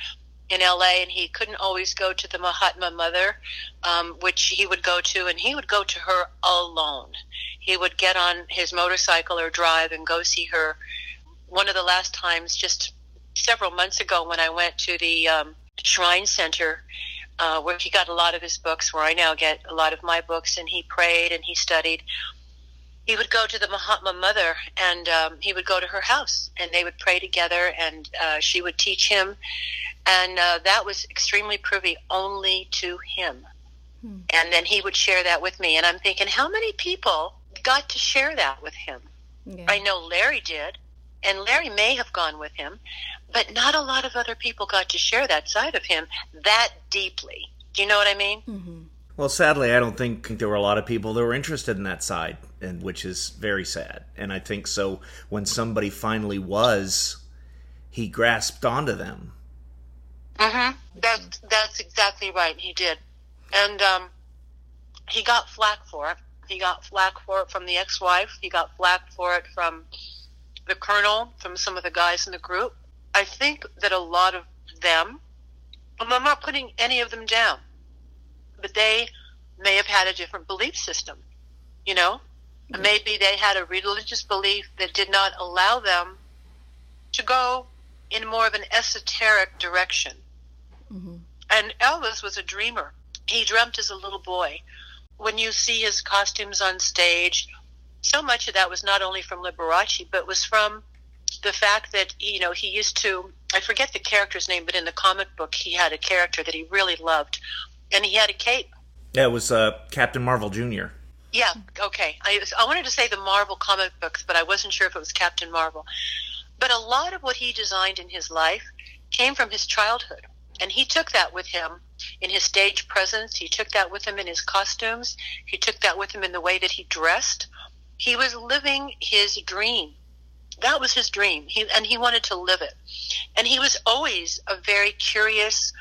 [0.53, 3.37] in LA, and he couldn't always go to the Mahatma Mother,
[3.85, 7.13] um, which he would go to, and he would go to her alone.
[7.59, 10.77] He would get on his motorcycle or drive and go see her.
[11.49, 12.93] One of the last times, just
[13.35, 16.83] several months ago, when I went to the um, Shrine Center,
[17.39, 19.95] uh, where he got a lot of his books, where I now get a lot
[19.95, 22.03] of my books, and he prayed and he studied
[23.05, 26.51] he would go to the Mahatma Mother and um, he would go to her house
[26.57, 29.37] and they would pray together and uh, she would teach him.
[30.07, 33.47] And uh, that was extremely privy only to him.
[34.01, 34.19] Hmm.
[34.31, 35.77] And then he would share that with me.
[35.77, 39.01] And I'm thinking, how many people got to share that with him?
[39.47, 39.67] Yeah.
[39.69, 40.79] I know Larry did.
[41.25, 42.81] And Larry may have gone with him,
[43.33, 46.07] but not a lot of other people got to share that side of him
[46.43, 47.49] that deeply.
[47.75, 48.43] Do you know what I mean?
[48.43, 48.83] Mm-hmm.
[49.17, 51.85] Well, sadly, I don't think there were a lot of people that were interested in
[51.85, 54.05] that side, and which is very sad.
[54.17, 57.17] And I think so when somebody finally was,
[57.91, 59.33] he grasped onto them.
[60.39, 60.77] Mm-hmm.
[61.01, 62.59] That's that's exactly right.
[62.59, 62.99] He did,
[63.53, 64.09] and um,
[65.11, 66.17] he got flack for it.
[66.49, 68.39] He got flack for it from the ex-wife.
[68.41, 69.85] He got flack for it from
[70.67, 72.75] the colonel, from some of the guys in the group.
[73.15, 74.45] I think that a lot of
[74.81, 75.21] them,
[76.01, 77.59] I'm not putting any of them down
[78.63, 79.09] but they
[79.59, 81.19] may have had a different belief system.
[81.85, 82.21] You know.
[82.81, 86.17] Maybe they had a religious belief that did not allow them
[87.13, 87.67] to go
[88.11, 90.17] in more of an esoteric direction.
[90.93, 91.17] Mm-hmm.
[91.51, 92.93] And Elvis was a dreamer.
[93.27, 94.61] He dreamt as a little boy.
[95.17, 97.49] When you see his costumes on stage,
[98.01, 100.83] so much of that was not only from Liberace, but was from
[101.43, 104.85] the fact that you know he used to I forget the character's name, but in
[104.85, 107.41] the comic book he had a character that he really loved
[107.93, 108.71] and he had a cape.
[109.13, 110.87] Yeah, it was uh, Captain Marvel Jr.
[111.33, 112.19] Yeah, okay.
[112.23, 114.99] I, I wanted to say the Marvel comic books, but I wasn't sure if it
[114.99, 115.87] was Captain Marvel.
[116.59, 118.65] But a lot of what he designed in his life
[119.11, 120.27] came from his childhood.
[120.61, 121.81] And he took that with him
[122.21, 123.37] in his stage presence.
[123.37, 125.17] He took that with him in his costumes.
[125.47, 127.47] He took that with him in the way that he dressed.
[127.97, 129.95] He was living his dream.
[130.61, 131.47] That was his dream.
[131.49, 132.75] He, and he wanted to live it.
[133.37, 135.73] And he was always a very curious,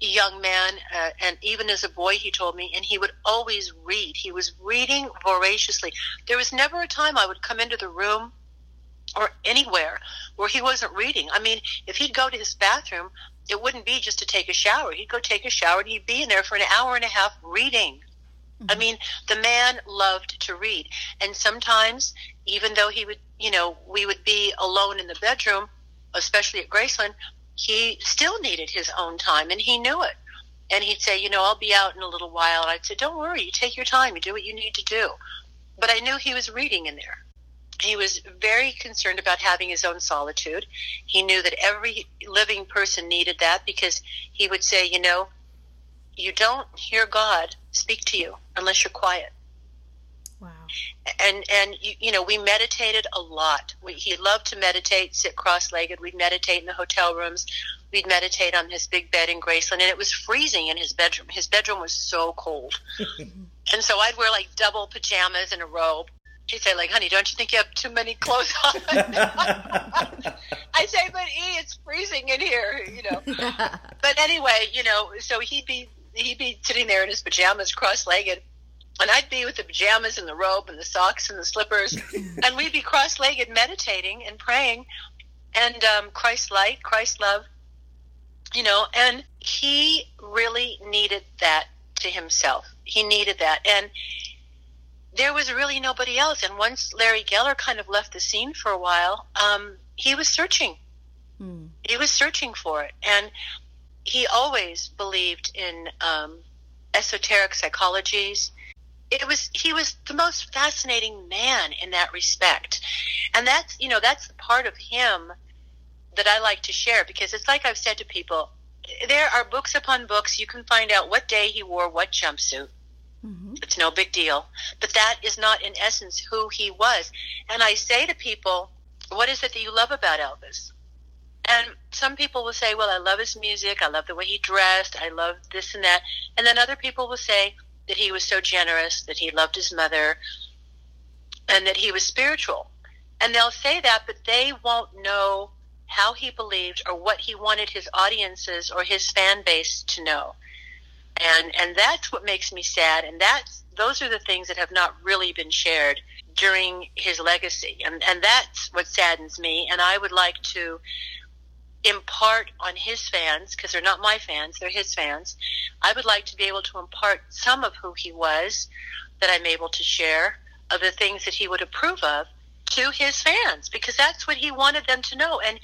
[0.00, 3.72] young man, uh, and even as a boy, he told me, and he would always
[3.84, 4.16] read.
[4.16, 5.92] He was reading voraciously.
[6.26, 8.32] There was never a time I would come into the room
[9.16, 10.00] or anywhere
[10.36, 11.28] where he wasn't reading.
[11.32, 13.10] I mean, if he'd go to his bathroom,
[13.48, 14.92] it wouldn't be just to take a shower.
[14.92, 17.08] He'd go take a shower and he'd be in there for an hour and a
[17.08, 18.00] half reading.
[18.60, 18.70] Mm-hmm.
[18.70, 20.88] I mean, the man loved to read.
[21.20, 22.14] And sometimes,
[22.46, 25.68] even though he would, you know, we would be alone in the bedroom,
[26.14, 27.14] especially at Graceland,
[27.56, 30.14] he still needed his own time and he knew it.
[30.70, 32.62] And he'd say, you know, I'll be out in a little while.
[32.62, 34.84] And I'd say, don't worry, you take your time, you do what you need to
[34.84, 35.10] do.
[35.78, 37.18] But I knew he was reading in there.
[37.82, 40.66] He was very concerned about having his own solitude.
[41.04, 44.02] He knew that every living person needed that because
[44.32, 45.28] he would say, you know,
[46.16, 49.32] you don't hear God speak to you unless you're quiet.
[51.20, 53.74] And and you, you know we meditated a lot.
[53.82, 56.00] We, he loved to meditate, sit cross-legged.
[56.00, 57.46] We'd meditate in the hotel rooms.
[57.92, 61.28] We'd meditate on his big bed in Graceland, and it was freezing in his bedroom.
[61.30, 62.80] His bedroom was so cold,
[63.18, 66.06] and so I'd wear like double pajamas and a robe.
[66.48, 68.74] He'd say, like, honey, don't you think you have too many clothes on?
[70.74, 73.20] I say, but E, it's freezing in here, you know.
[73.26, 78.42] but anyway, you know, so he'd be he'd be sitting there in his pajamas, cross-legged
[79.00, 81.96] and I'd be with the pajamas and the robe and the socks and the slippers,
[82.42, 84.86] and we'd be cross-legged meditating and praying.
[85.54, 87.44] and um, Christ light, Christ love,
[88.54, 91.66] you know, and he really needed that
[92.00, 92.66] to himself.
[92.84, 93.60] He needed that.
[93.66, 93.90] And
[95.16, 96.42] there was really nobody else.
[96.42, 100.28] And once Larry Geller kind of left the scene for a while, um, he was
[100.28, 100.76] searching.
[101.38, 101.66] Hmm.
[101.82, 102.92] He was searching for it.
[103.02, 103.30] And
[104.04, 106.38] he always believed in um,
[106.94, 108.50] esoteric psychologies.
[109.10, 112.80] It was he was the most fascinating man in that respect,
[113.34, 115.32] and that's you know that's the part of him
[116.16, 118.50] that I like to share because it's like I've said to people,
[119.08, 120.38] there are books upon books.
[120.38, 122.68] You can find out what day he wore what jumpsuit.
[123.24, 123.54] Mm-hmm.
[123.62, 124.46] It's no big deal,
[124.80, 127.10] but that is not in essence who he was.
[127.48, 128.70] And I say to people,
[129.10, 130.72] what is it that you love about Elvis?
[131.48, 133.80] And some people will say, well, I love his music.
[133.80, 135.00] I love the way he dressed.
[135.00, 136.02] I love this and that.
[136.36, 137.54] And then other people will say
[137.88, 140.18] that he was so generous, that he loved his mother,
[141.48, 142.70] and that he was spiritual.
[143.20, 145.50] And they'll say that, but they won't know
[145.86, 150.34] how he believed or what he wanted his audiences or his fan base to know.
[151.16, 154.70] And and that's what makes me sad and that's those are the things that have
[154.70, 156.00] not really been shared
[156.34, 157.78] during his legacy.
[157.84, 160.80] And and that's what saddens me and I would like to
[161.84, 165.36] impart on his fans, because they're not my fans, they're his fans.
[165.82, 168.68] I would like to be able to impart some of who he was
[169.20, 170.38] that I'm able to share,
[170.70, 172.26] of the things that he would approve of
[172.70, 175.40] to his fans, because that's what he wanted them to know.
[175.40, 175.60] And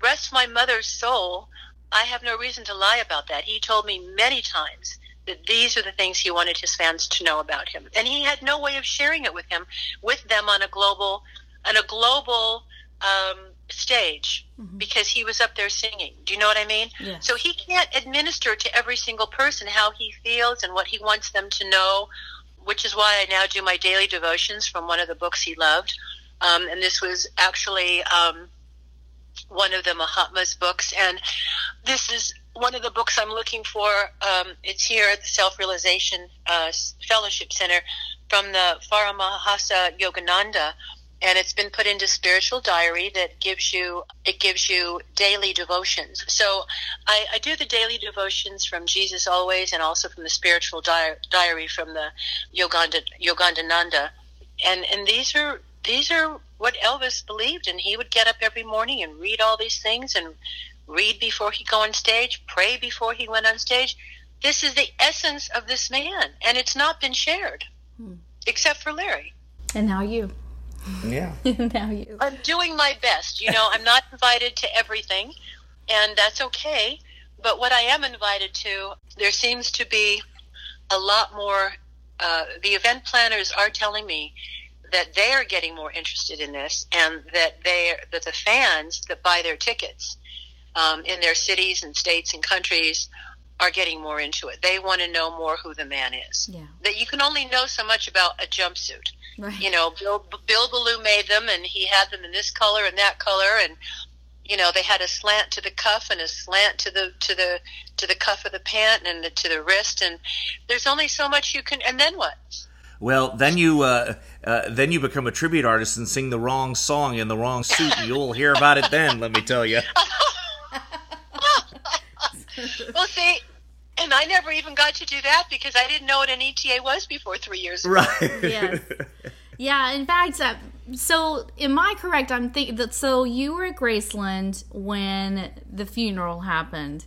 [0.00, 1.48] rest my mother's soul,
[1.90, 3.44] I have no reason to lie about that.
[3.44, 7.24] He told me many times that these are the things he wanted his fans to
[7.24, 7.88] know about him.
[7.96, 9.66] And he had no way of sharing it with him,
[10.02, 11.22] with them on a global,
[11.66, 12.62] on a global
[13.00, 13.38] um,
[13.70, 14.78] stage mm-hmm.
[14.78, 16.14] because he was up there singing.
[16.24, 16.88] Do you know what I mean?
[17.20, 21.30] So he can't administer to every single person how he feels and what he wants
[21.30, 22.08] them to know,
[22.64, 25.54] which is why I now do my daily devotions from one of the books he
[25.54, 25.98] loved.
[26.40, 28.48] Um, and this was actually um,
[29.48, 30.92] one of the Mahatma's books.
[30.98, 31.20] And
[31.84, 33.88] this is one of the books I'm looking for.
[34.22, 36.72] Um, it's here at the Self Realization uh,
[37.06, 37.80] Fellowship Center
[38.28, 40.72] from the Paramahansa Yogananda
[41.20, 46.24] and it's been put into spiritual diary that gives you it gives you daily devotions.
[46.28, 46.62] So
[47.06, 51.16] i, I do the daily devotions from jesus always and also from the spiritual di-
[51.30, 52.08] diary from the
[52.54, 54.10] yoganda yogandananda
[54.64, 58.64] and and these are these are what elvis believed and he would get up every
[58.64, 60.34] morning and read all these things and
[60.86, 63.96] read before he go on stage pray before he went on stage.
[64.42, 67.64] This is the essence of this man and it's not been shared
[67.96, 68.14] hmm.
[68.46, 69.34] except for larry.
[69.74, 70.30] And now you
[71.02, 71.32] yeah.
[71.44, 72.16] now you.
[72.20, 73.40] I'm doing my best.
[73.40, 75.32] You know, I'm not invited to everything,
[75.88, 77.00] and that's okay.
[77.42, 80.22] But what I am invited to, there seems to be
[80.90, 81.72] a lot more.
[82.20, 84.34] Uh, the event planners are telling me
[84.90, 89.22] that they are getting more interested in this, and that they that the fans that
[89.22, 90.16] buy their tickets
[90.74, 93.08] um, in their cities and states and countries
[93.60, 94.58] are getting more into it.
[94.62, 96.48] They want to know more who the man is.
[96.50, 96.66] Yeah.
[96.84, 99.12] That you can only know so much about a jumpsuit.
[99.38, 99.58] Right.
[99.60, 102.96] You know, Bill Bill Belew made them, and he had them in this color and
[102.98, 103.76] that color, and
[104.44, 107.34] you know they had a slant to the cuff and a slant to the to
[107.34, 107.60] the
[107.96, 110.18] to the cuff of the pant and the, to the wrist, and
[110.68, 111.80] there's only so much you can.
[111.82, 112.36] And then what?
[113.00, 116.74] Well, then you uh, uh, then you become a tribute artist and sing the wrong
[116.74, 119.20] song in the wrong suit, and you'll hear about it then.
[119.20, 119.80] Let me tell you.
[122.94, 123.38] well, see,
[123.98, 126.82] and I never even got to do that because I didn't know what an ETA
[126.82, 127.94] was before three years ago.
[127.94, 128.32] Right.
[128.42, 128.80] yes.
[129.56, 129.92] Yeah.
[129.92, 130.54] In fact, uh,
[130.94, 132.30] so am I correct?
[132.30, 132.94] I'm thinking that.
[132.94, 137.06] So you were at Graceland when the funeral happened,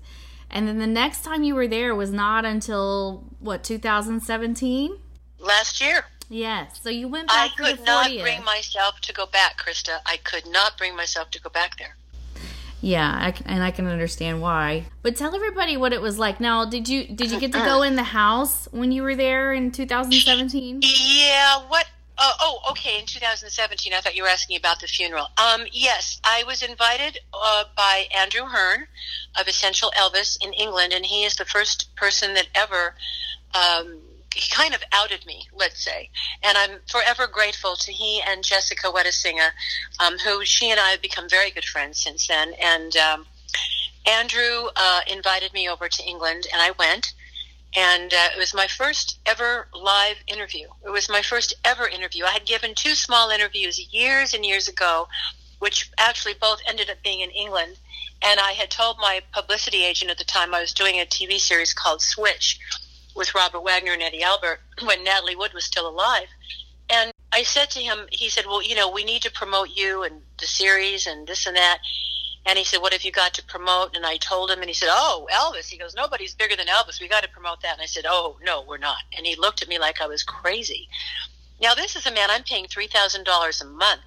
[0.50, 4.98] and then the next time you were there was not until what 2017.
[5.40, 6.06] Last year.
[6.30, 6.80] Yes.
[6.82, 7.52] So you went back.
[7.52, 10.00] I could not bring myself to go back, Krista.
[10.06, 11.98] I could not bring myself to go back there.
[12.82, 14.86] Yeah, I can, and I can understand why.
[15.04, 16.40] But tell everybody what it was like.
[16.40, 19.54] Now, did you did you get to go in the house when you were there
[19.54, 20.82] in 2017?
[20.84, 21.60] Yeah.
[21.68, 21.86] What?
[22.18, 23.00] Uh, oh, okay.
[23.00, 25.28] In 2017, I thought you were asking about the funeral.
[25.38, 28.88] Um, yes, I was invited uh, by Andrew Hearn
[29.40, 32.96] of Essential Elvis in England, and he is the first person that ever
[33.54, 34.00] um,
[34.34, 36.10] he kind of outed me, let's say.
[36.44, 39.52] And I'm forever grateful to he and Jessica Wettesinger,
[40.00, 42.54] um, who she and I have become very good friends since then.
[42.62, 43.26] And um,
[44.06, 47.14] Andrew uh, invited me over to England, and I went.
[47.76, 50.68] And uh, it was my first ever live interview.
[50.86, 52.26] It was my first ever interview.
[52.26, 55.08] I had given two small interviews years and years ago,
[55.60, 57.78] which actually both ended up being in England.
[58.22, 61.40] And I had told my publicity agent at the time I was doing a TV
[61.40, 62.60] series called Switch,
[63.16, 66.28] with Robert Wagner and Eddie Albert when Natalie Wood was still alive.
[66.90, 70.04] And I said to him, he said, well, you know, we need to promote you
[70.04, 71.80] and the series and this and that.
[72.46, 73.96] And he said, What have you got to promote?
[73.96, 75.68] And I told him, and he said, Oh, Elvis.
[75.68, 77.00] He goes, Nobody's bigger than Elvis.
[77.00, 77.74] We got to promote that.
[77.74, 78.98] And I said, Oh, no, we're not.
[79.16, 80.90] And he looked at me like I was crazy.
[81.62, 84.02] Now, this is a man I'm paying $3,000 a month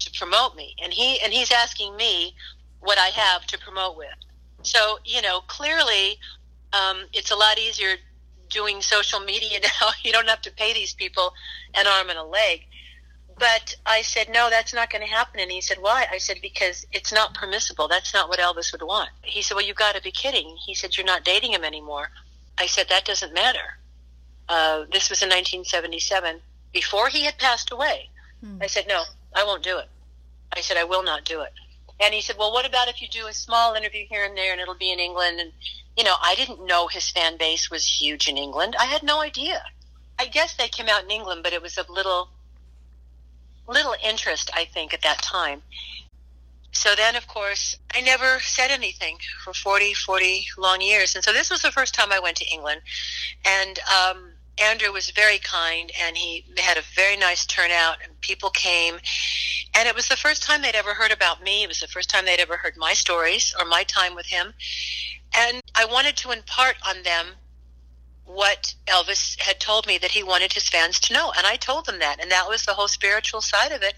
[0.00, 0.74] to promote me.
[0.82, 2.34] And he and he's asking me
[2.80, 4.08] what I have to promote with.
[4.62, 6.18] So, you know, clearly
[6.72, 7.94] um, it's a lot easier
[8.52, 9.88] doing social media now.
[10.02, 11.32] You don't have to pay these people
[11.74, 12.66] an arm and a leg.
[13.38, 15.40] But I said, no, that's not going to happen.
[15.40, 16.06] And he said, why?
[16.12, 17.88] I said, because it's not permissible.
[17.88, 19.10] That's not what Elvis would want.
[19.22, 20.56] He said, well, you've got to be kidding.
[20.64, 22.10] He said, you're not dating him anymore.
[22.58, 23.78] I said, that doesn't matter.
[24.48, 26.40] Uh, this was in 1977,
[26.72, 28.10] before he had passed away.
[28.44, 28.58] Hmm.
[28.60, 29.02] I said, no,
[29.34, 29.88] I won't do it.
[30.54, 31.52] I said, I will not do it.
[32.02, 34.52] And he said, well, what about if you do a small interview here and there
[34.52, 35.38] and it'll be in England?
[35.38, 35.52] And,
[35.96, 38.74] you know, I didn't know his fan base was huge in England.
[38.78, 39.62] I had no idea.
[40.18, 42.28] I guess they came out in England, but it was of little
[43.68, 45.62] little interest, I think, at that time.
[46.72, 51.14] So then, of course, I never said anything for 40, 40 long years.
[51.14, 52.80] And so this was the first time I went to England.
[53.44, 58.50] And um, Andrew was very kind, and he had a very nice turnout, and people
[58.50, 58.98] came.
[59.74, 61.62] And it was the first time they'd ever heard about me.
[61.62, 64.52] It was the first time they'd ever heard my stories or my time with him.
[65.34, 67.28] And I wanted to impart on them
[68.24, 71.32] what Elvis had told me that he wanted his fans to know.
[71.36, 72.20] And I told them that.
[72.20, 73.94] And that was the whole spiritual side of it.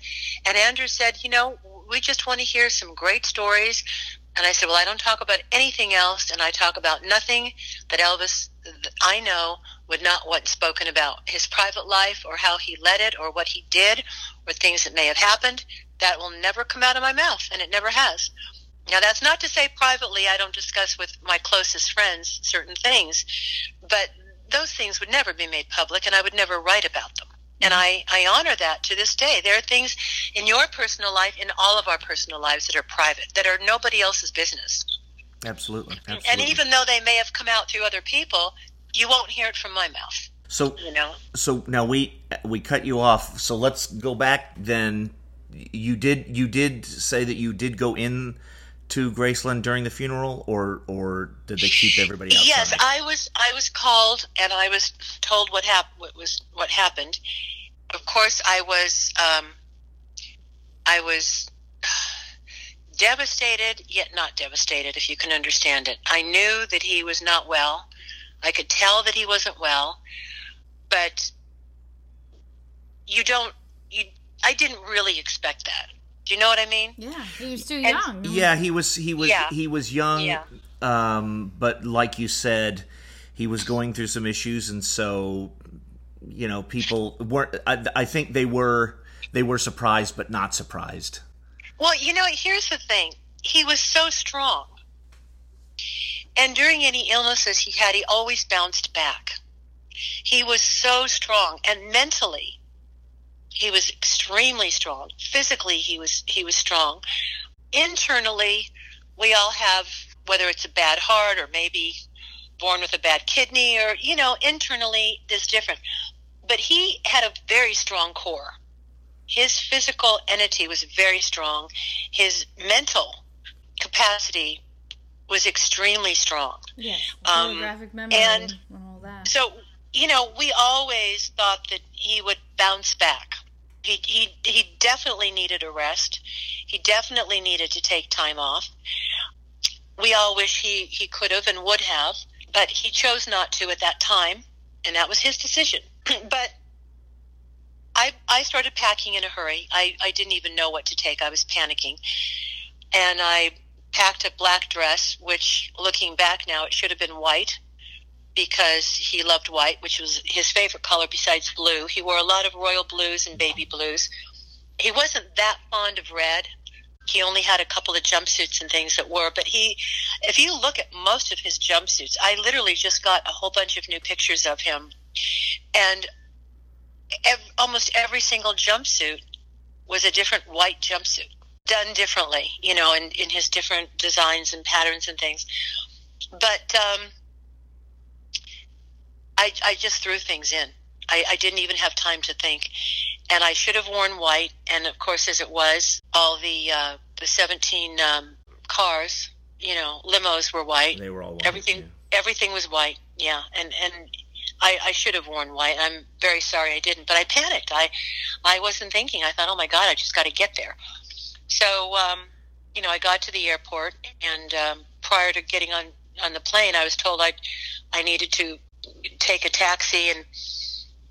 [0.47, 3.85] And Andrew said, you know, we just want to hear some great stories.
[4.37, 6.31] And I said, well, I don't talk about anything else.
[6.31, 7.53] And I talk about nothing
[7.91, 8.49] that Elvis,
[9.03, 9.57] I know,
[9.89, 11.29] would not want spoken about.
[11.29, 14.03] His private life or how he led it or what he did
[14.47, 15.65] or things that may have happened.
[16.01, 17.49] That will never come out of my mouth.
[17.53, 18.31] And it never has.
[18.91, 23.25] Now, that's not to say privately I don't discuss with my closest friends certain things,
[23.81, 24.11] but
[24.51, 27.29] those things would never be made public and I would never write about them.
[27.61, 29.41] And I, I honor that to this day.
[29.43, 29.97] There are things
[30.35, 33.59] in your personal life, in all of our personal lives, that are private, that are
[33.65, 34.85] nobody else's business.
[35.47, 35.97] Absolutely.
[36.09, 36.29] Absolutely.
[36.31, 38.55] And even though they may have come out through other people,
[38.95, 40.31] you won't hear it from my mouth.
[40.49, 41.13] So you know.
[41.35, 43.39] So now we we cut you off.
[43.39, 45.11] So let's go back then.
[45.51, 48.37] You did you did say that you did go in
[48.91, 52.47] to Graceland during the funeral, or or did they keep everybody outside?
[52.47, 55.95] Yes, I was I was called and I was told what happened.
[55.99, 57.19] What was what happened?
[57.93, 59.47] Of course, I was um,
[60.87, 61.51] I was
[62.97, 65.99] devastated, yet not devastated, if you can understand it.
[66.07, 67.89] I knew that he was not well.
[68.45, 70.01] I could tell that he wasn't well,
[70.91, 71.31] but
[73.07, 73.53] you don't.
[73.91, 74.05] You,
[74.45, 75.89] I didn't really expect that.
[76.25, 76.95] Do you know what I mean?
[76.97, 78.25] Yeah, he was too and, young.
[78.25, 78.95] Yeah, he was.
[78.95, 79.29] He was.
[79.29, 79.49] Yeah.
[79.51, 80.23] He was young.
[80.23, 80.43] Yeah.
[80.81, 82.85] Um, but like you said,
[83.35, 85.53] he was going through some issues, and so
[86.27, 87.57] you know, people weren't.
[87.67, 88.99] I, I think they were.
[89.33, 91.21] They were surprised, but not surprised.
[91.79, 93.13] Well, you know, here's the thing.
[93.43, 94.67] He was so strong.
[96.37, 99.33] And during any illnesses he had, he always bounced back.
[99.91, 102.61] He was so strong and mentally
[103.55, 105.11] he was extremely strong.
[105.19, 107.03] Physically, he was he was strong.
[107.73, 108.69] Internally,
[109.17, 109.87] we all have
[110.27, 111.95] whether it's a bad heart or maybe
[112.59, 115.81] born with a bad kidney or you know internally is different.
[116.47, 118.55] But he had a very strong core.
[119.27, 121.71] His physical entity was very strong.
[122.11, 123.25] His mental
[123.81, 124.64] capacity
[125.29, 126.59] was extremely strong.
[126.77, 127.59] Yeah, um,
[127.93, 129.29] memory and, and all that.
[129.29, 129.53] So
[129.95, 133.35] you know, we always thought that he would bounce back.
[133.83, 136.21] He, he, he definitely needed a rest.
[136.67, 138.69] He definitely needed to take time off.
[140.03, 142.17] We all wish he, he could have and would have,
[142.53, 144.43] but he chose not to at that time,
[144.85, 145.81] and that was his decision.
[146.29, 146.53] but
[147.95, 149.69] I, I started packing in a hurry.
[149.71, 151.23] I, I didn't even know what to take.
[151.23, 151.97] I was panicking.
[152.93, 153.53] And I
[153.95, 157.59] packed a black dress, which looking back now, it should have been white
[158.35, 161.87] because he loved white, which was his favorite color besides blue.
[161.87, 164.11] He wore a lot of royal blues and baby blues.
[164.79, 166.49] He wasn't that fond of red.
[167.07, 169.77] He only had a couple of jumpsuits and things that were, but he,
[170.23, 173.77] if you look at most of his jumpsuits, I literally just got a whole bunch
[173.77, 174.91] of new pictures of him.
[175.75, 176.07] And
[177.25, 179.21] ev- almost every single jumpsuit
[179.87, 181.29] was a different white jumpsuit
[181.67, 185.47] done differently, you know, in, in his different designs and patterns and things.
[186.31, 187.01] But, um,
[189.39, 190.69] I, I just threw things in.
[191.09, 192.69] I, I didn't even have time to think.
[193.31, 194.53] And I should have worn white.
[194.71, 198.37] And of course, as it was, all the uh, the 17 um,
[198.69, 200.99] cars, you know, limos were white.
[200.99, 201.47] They were all white.
[201.47, 202.19] Everything, yeah.
[202.19, 202.99] everything was white.
[203.17, 203.95] Yeah, and and
[204.61, 205.77] I, I should have worn white.
[205.79, 207.73] I'm very sorry I didn't, but I panicked.
[207.73, 207.91] I
[208.45, 209.23] I wasn't thinking.
[209.25, 210.77] I thought, oh my god, I just got to get there.
[211.49, 212.21] So um,
[212.75, 215.87] you know, I got to the airport, and um, prior to getting on
[216.23, 217.33] on the plane, I was told I
[217.93, 218.59] I needed to
[219.19, 220.25] take a taxi, and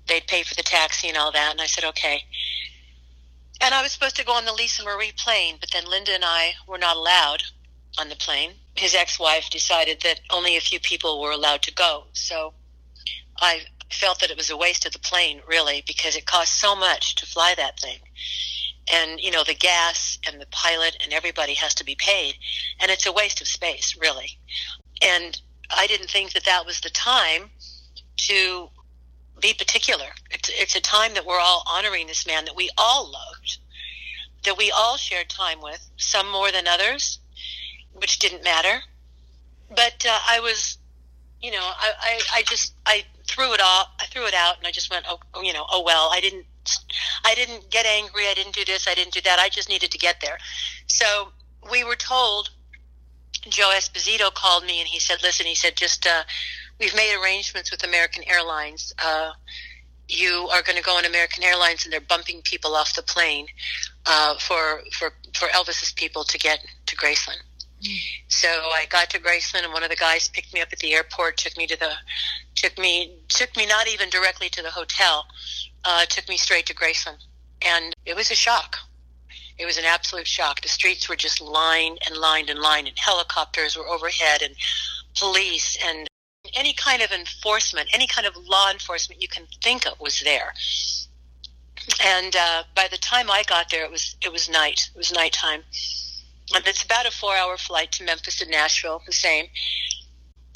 [0.06, 1.52] they'd pay for the taxi and all that.
[1.52, 2.22] And I said, okay.
[3.60, 6.24] And I was supposed to go on the Lisa Marie plane, but then Linda and
[6.24, 7.42] I were not allowed
[7.98, 8.50] on the plane.
[8.76, 12.04] His ex-wife decided that only a few people were allowed to go.
[12.12, 12.52] So
[13.40, 13.60] I
[13.90, 17.14] felt that it was a waste of the plane, really, because it cost so much
[17.16, 18.00] to fly that thing.
[18.92, 22.34] And, you know, the gas and the pilot and everybody has to be paid.
[22.80, 24.38] And it's a waste of space, really.
[25.02, 25.40] And
[25.74, 27.50] I didn't think that that was the time
[28.16, 28.68] to
[29.40, 30.06] be particular.
[30.30, 33.58] It's, it's a time that we're all honoring this man that we all loved,
[34.44, 37.18] that we all shared time with, some more than others,
[37.92, 38.80] which didn't matter.
[39.70, 40.78] But uh, I was,
[41.40, 44.66] you know, I, I, I just I threw it all, I threw it out, and
[44.66, 46.10] I just went, oh, you know, oh well.
[46.12, 46.44] I didn't,
[47.24, 48.28] I didn't get angry.
[48.28, 48.86] I didn't do this.
[48.88, 49.38] I didn't do that.
[49.38, 50.38] I just needed to get there.
[50.86, 51.28] So
[51.70, 52.50] we were told.
[53.46, 56.22] Joe Esposito called me and he said, "Listen," he said, "just." Uh,
[56.80, 58.92] we've made arrangements with American Airlines.
[59.02, 59.30] Uh,
[60.08, 63.46] you are going to go on American Airlines, and they're bumping people off the plane
[64.06, 67.40] uh, for for for Elvis's people to get to Graceland.
[67.82, 67.98] Mm.
[68.28, 70.92] So I got to Graceland, and one of the guys picked me up at the
[70.92, 71.92] airport, took me to the
[72.54, 75.26] took me took me not even directly to the hotel,
[75.84, 77.24] uh, took me straight to Graceland,
[77.62, 78.76] and it was a shock.
[79.58, 80.60] It was an absolute shock.
[80.60, 84.54] The streets were just lined and lined and lined, and helicopters were overhead, and
[85.16, 86.08] police and
[86.54, 90.52] any kind of enforcement, any kind of law enforcement you can think of was there.
[92.02, 94.90] And uh, by the time I got there, it was it was night.
[94.94, 95.62] It was nighttime.
[96.54, 99.46] And it's about a four-hour flight to Memphis and Nashville, the same.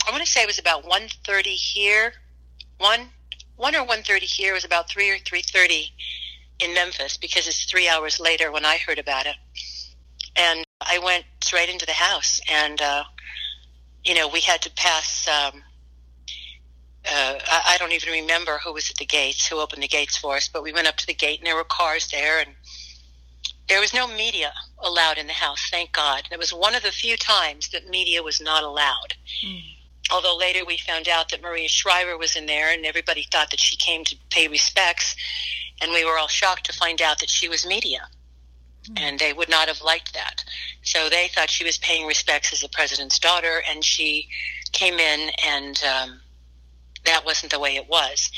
[0.06, 2.12] I want to say it was about 1.30 here.
[2.76, 3.08] One,
[3.58, 4.52] one or 1.30 here.
[4.52, 5.90] It was about 3 or 3.30
[6.60, 9.36] in Memphis because it's three hours later when I heard about it.
[10.34, 13.04] And I went straight into the house and, uh,
[14.04, 15.62] you know, we had to pass um,
[17.10, 20.16] uh, I, I don't even remember who was at the gates, who opened the gates
[20.16, 22.50] for us, but we went up to the gate and there were cars there and
[23.68, 26.28] there was no media allowed in the house, thank God.
[26.30, 29.14] It was one of the few times that media was not allowed.
[29.44, 29.62] Mm.
[30.10, 33.60] Although later we found out that Maria Shriver was in there and everybody thought that
[33.60, 35.16] she came to pay respects,
[35.80, 38.08] and we were all shocked to find out that she was media.
[38.90, 39.00] Mm.
[39.00, 40.44] And they would not have liked that.
[40.82, 44.28] So they thought she was paying respects as the president's daughter, and she
[44.72, 46.20] came in and um,
[47.04, 48.30] that wasn't the way it was.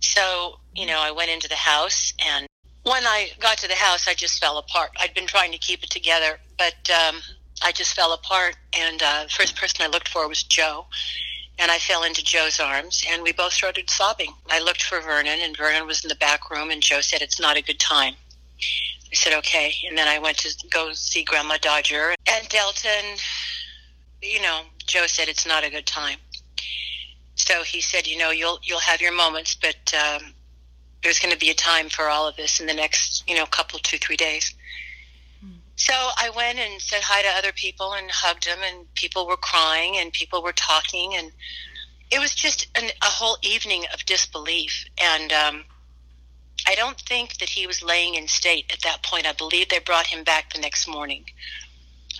[0.00, 2.46] So, you know, I went into the house and
[2.82, 4.90] when I got to the house, I just fell apart.
[4.98, 7.16] I'd been trying to keep it together, but um,
[7.62, 8.56] I just fell apart.
[8.78, 10.86] And uh, the first person I looked for was Joe.
[11.58, 14.32] And I fell into Joe's arms, and we both started sobbing.
[14.48, 17.38] I looked for Vernon, and Vernon was in the back room, and Joe said, It's
[17.38, 18.14] not a good time.
[19.12, 19.74] I said, Okay.
[19.86, 22.88] And then I went to go see Grandma Dodger and Delta.
[24.22, 26.16] You know, Joe said, It's not a good time.
[27.40, 30.34] So he said, you know, you'll you'll have your moments, but um,
[31.02, 33.46] there's going to be a time for all of this in the next, you know,
[33.46, 34.54] couple, two, three days.
[35.80, 39.38] So I went and said hi to other people and hugged them, and people were
[39.38, 41.32] crying and people were talking, and
[42.10, 44.84] it was just an, a whole evening of disbelief.
[45.02, 45.64] And um,
[46.68, 49.26] I don't think that he was laying in state at that point.
[49.26, 51.24] I believe they brought him back the next morning.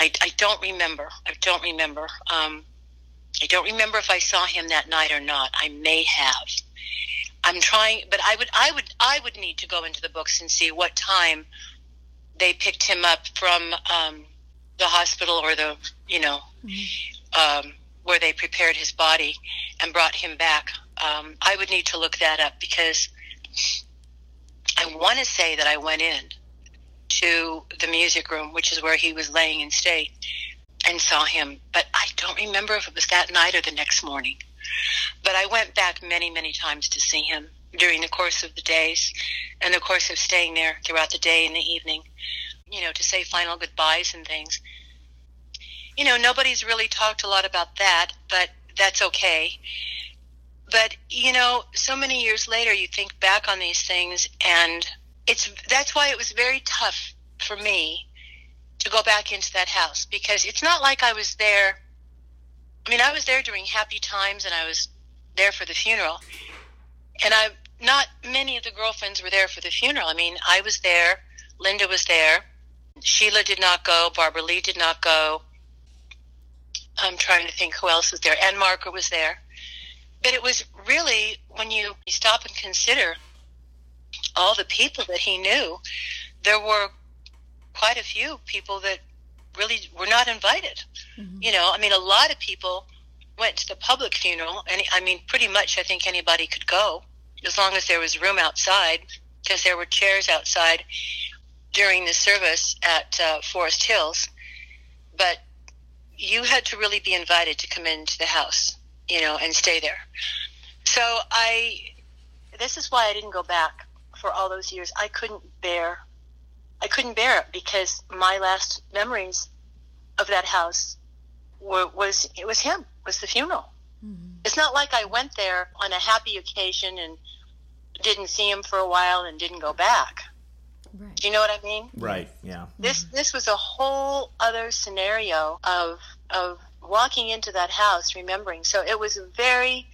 [0.00, 1.10] I, I don't remember.
[1.26, 2.08] I don't remember.
[2.32, 2.64] Um,
[3.42, 5.50] I don't remember if I saw him that night or not.
[5.52, 6.48] I may have.
[7.44, 10.40] I'm trying, but I would, I would, I would need to go into the books
[10.40, 11.44] and see what time
[12.40, 14.24] they picked him up from um,
[14.78, 15.76] the hospital or the,
[16.08, 16.40] you know,
[17.38, 19.36] um, where they prepared his body
[19.82, 20.70] and brought him back.
[20.96, 23.08] Um, I would need to look that up because
[24.78, 26.24] I want to say that I went in
[27.08, 30.10] to the music room, which is where he was laying in state,
[30.88, 34.02] and saw him, but I don't remember if it was that night or the next
[34.02, 34.36] morning.
[35.22, 38.62] But I went back many, many times to see him during the course of the
[38.62, 39.12] days
[39.60, 42.02] and the course of staying there throughout the day and the evening,
[42.70, 44.60] you know, to say final goodbyes and things.
[45.96, 49.52] You know, nobody's really talked a lot about that, but that's okay.
[50.70, 54.86] But, you know, so many years later, you think back on these things, and
[55.26, 58.08] it's that's why it was very tough for me
[58.80, 61.78] to go back into that house because it's not like I was there.
[62.86, 64.88] I mean, I was there during happy times and I was
[65.36, 66.18] there for the funeral.
[67.24, 67.50] And I,
[67.80, 70.08] not many of the girlfriends were there for the funeral.
[70.08, 71.20] I mean, I was there,
[71.58, 72.44] Linda was there,
[73.02, 75.42] Sheila did not go, Barbara Leigh did not go.
[76.98, 78.34] I'm trying to think who else was there.
[78.42, 79.38] Ann-Margret was there.
[80.22, 83.14] But it was really, when you stop and consider
[84.36, 85.78] all the people that he knew,
[86.44, 86.88] there were
[87.74, 88.98] quite a few people that
[89.56, 90.82] really were not invited.
[91.18, 91.42] Mm-hmm.
[91.42, 92.86] You know, I mean, a lot of people
[93.38, 97.02] went to the public funeral, and I mean, pretty much, I think anybody could go
[97.46, 99.00] as long as there was room outside,
[99.42, 100.84] because there were chairs outside
[101.72, 104.28] during the service at uh, Forest Hills.
[105.16, 105.38] But
[106.16, 108.76] you had to really be invited to come into the house,
[109.08, 109.98] you know, and stay there.
[110.84, 111.78] So I,
[112.58, 113.86] this is why I didn't go back
[114.20, 114.92] for all those years.
[114.98, 115.98] I couldn't bear,
[116.82, 119.48] I couldn't bear it because my last memories
[120.18, 120.98] of that house
[121.60, 123.72] were, was it was him, was the funeral.
[124.04, 124.40] Mm-hmm.
[124.44, 127.16] It's not like I went there on a happy occasion and
[128.02, 130.22] didn't see him for a while and didn't go back.
[130.98, 131.14] Right.
[131.16, 131.88] Do you know what I mean?
[131.96, 132.28] Right.
[132.42, 132.66] Yeah.
[132.78, 133.16] This mm-hmm.
[133.16, 135.98] this was a whole other scenario of
[136.30, 138.64] of walking into that house, remembering.
[138.64, 139.86] So it was very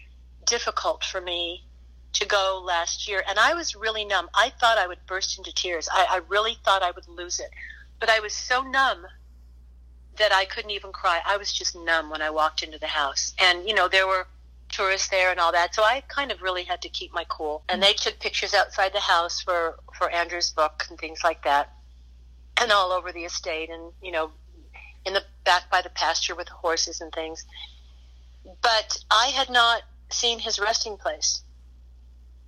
[0.46, 1.64] difficult for me
[2.14, 4.30] to go last year, and I was really numb.
[4.34, 5.88] I thought I would burst into tears.
[5.92, 7.50] I, I really thought I would lose it,
[8.00, 9.06] but I was so numb
[10.16, 11.20] that I couldn't even cry.
[11.26, 14.26] I was just numb when I walked into the house, and you know there were
[14.68, 15.74] tourists there and all that.
[15.74, 17.62] So I kind of really had to keep my cool.
[17.68, 21.72] And they took pictures outside the house for for Andrew's book and things like that,
[22.60, 24.30] and all over the estate, and you know,
[25.04, 27.44] in the back by the pasture with the horses and things.
[28.62, 31.42] But I had not seen his resting place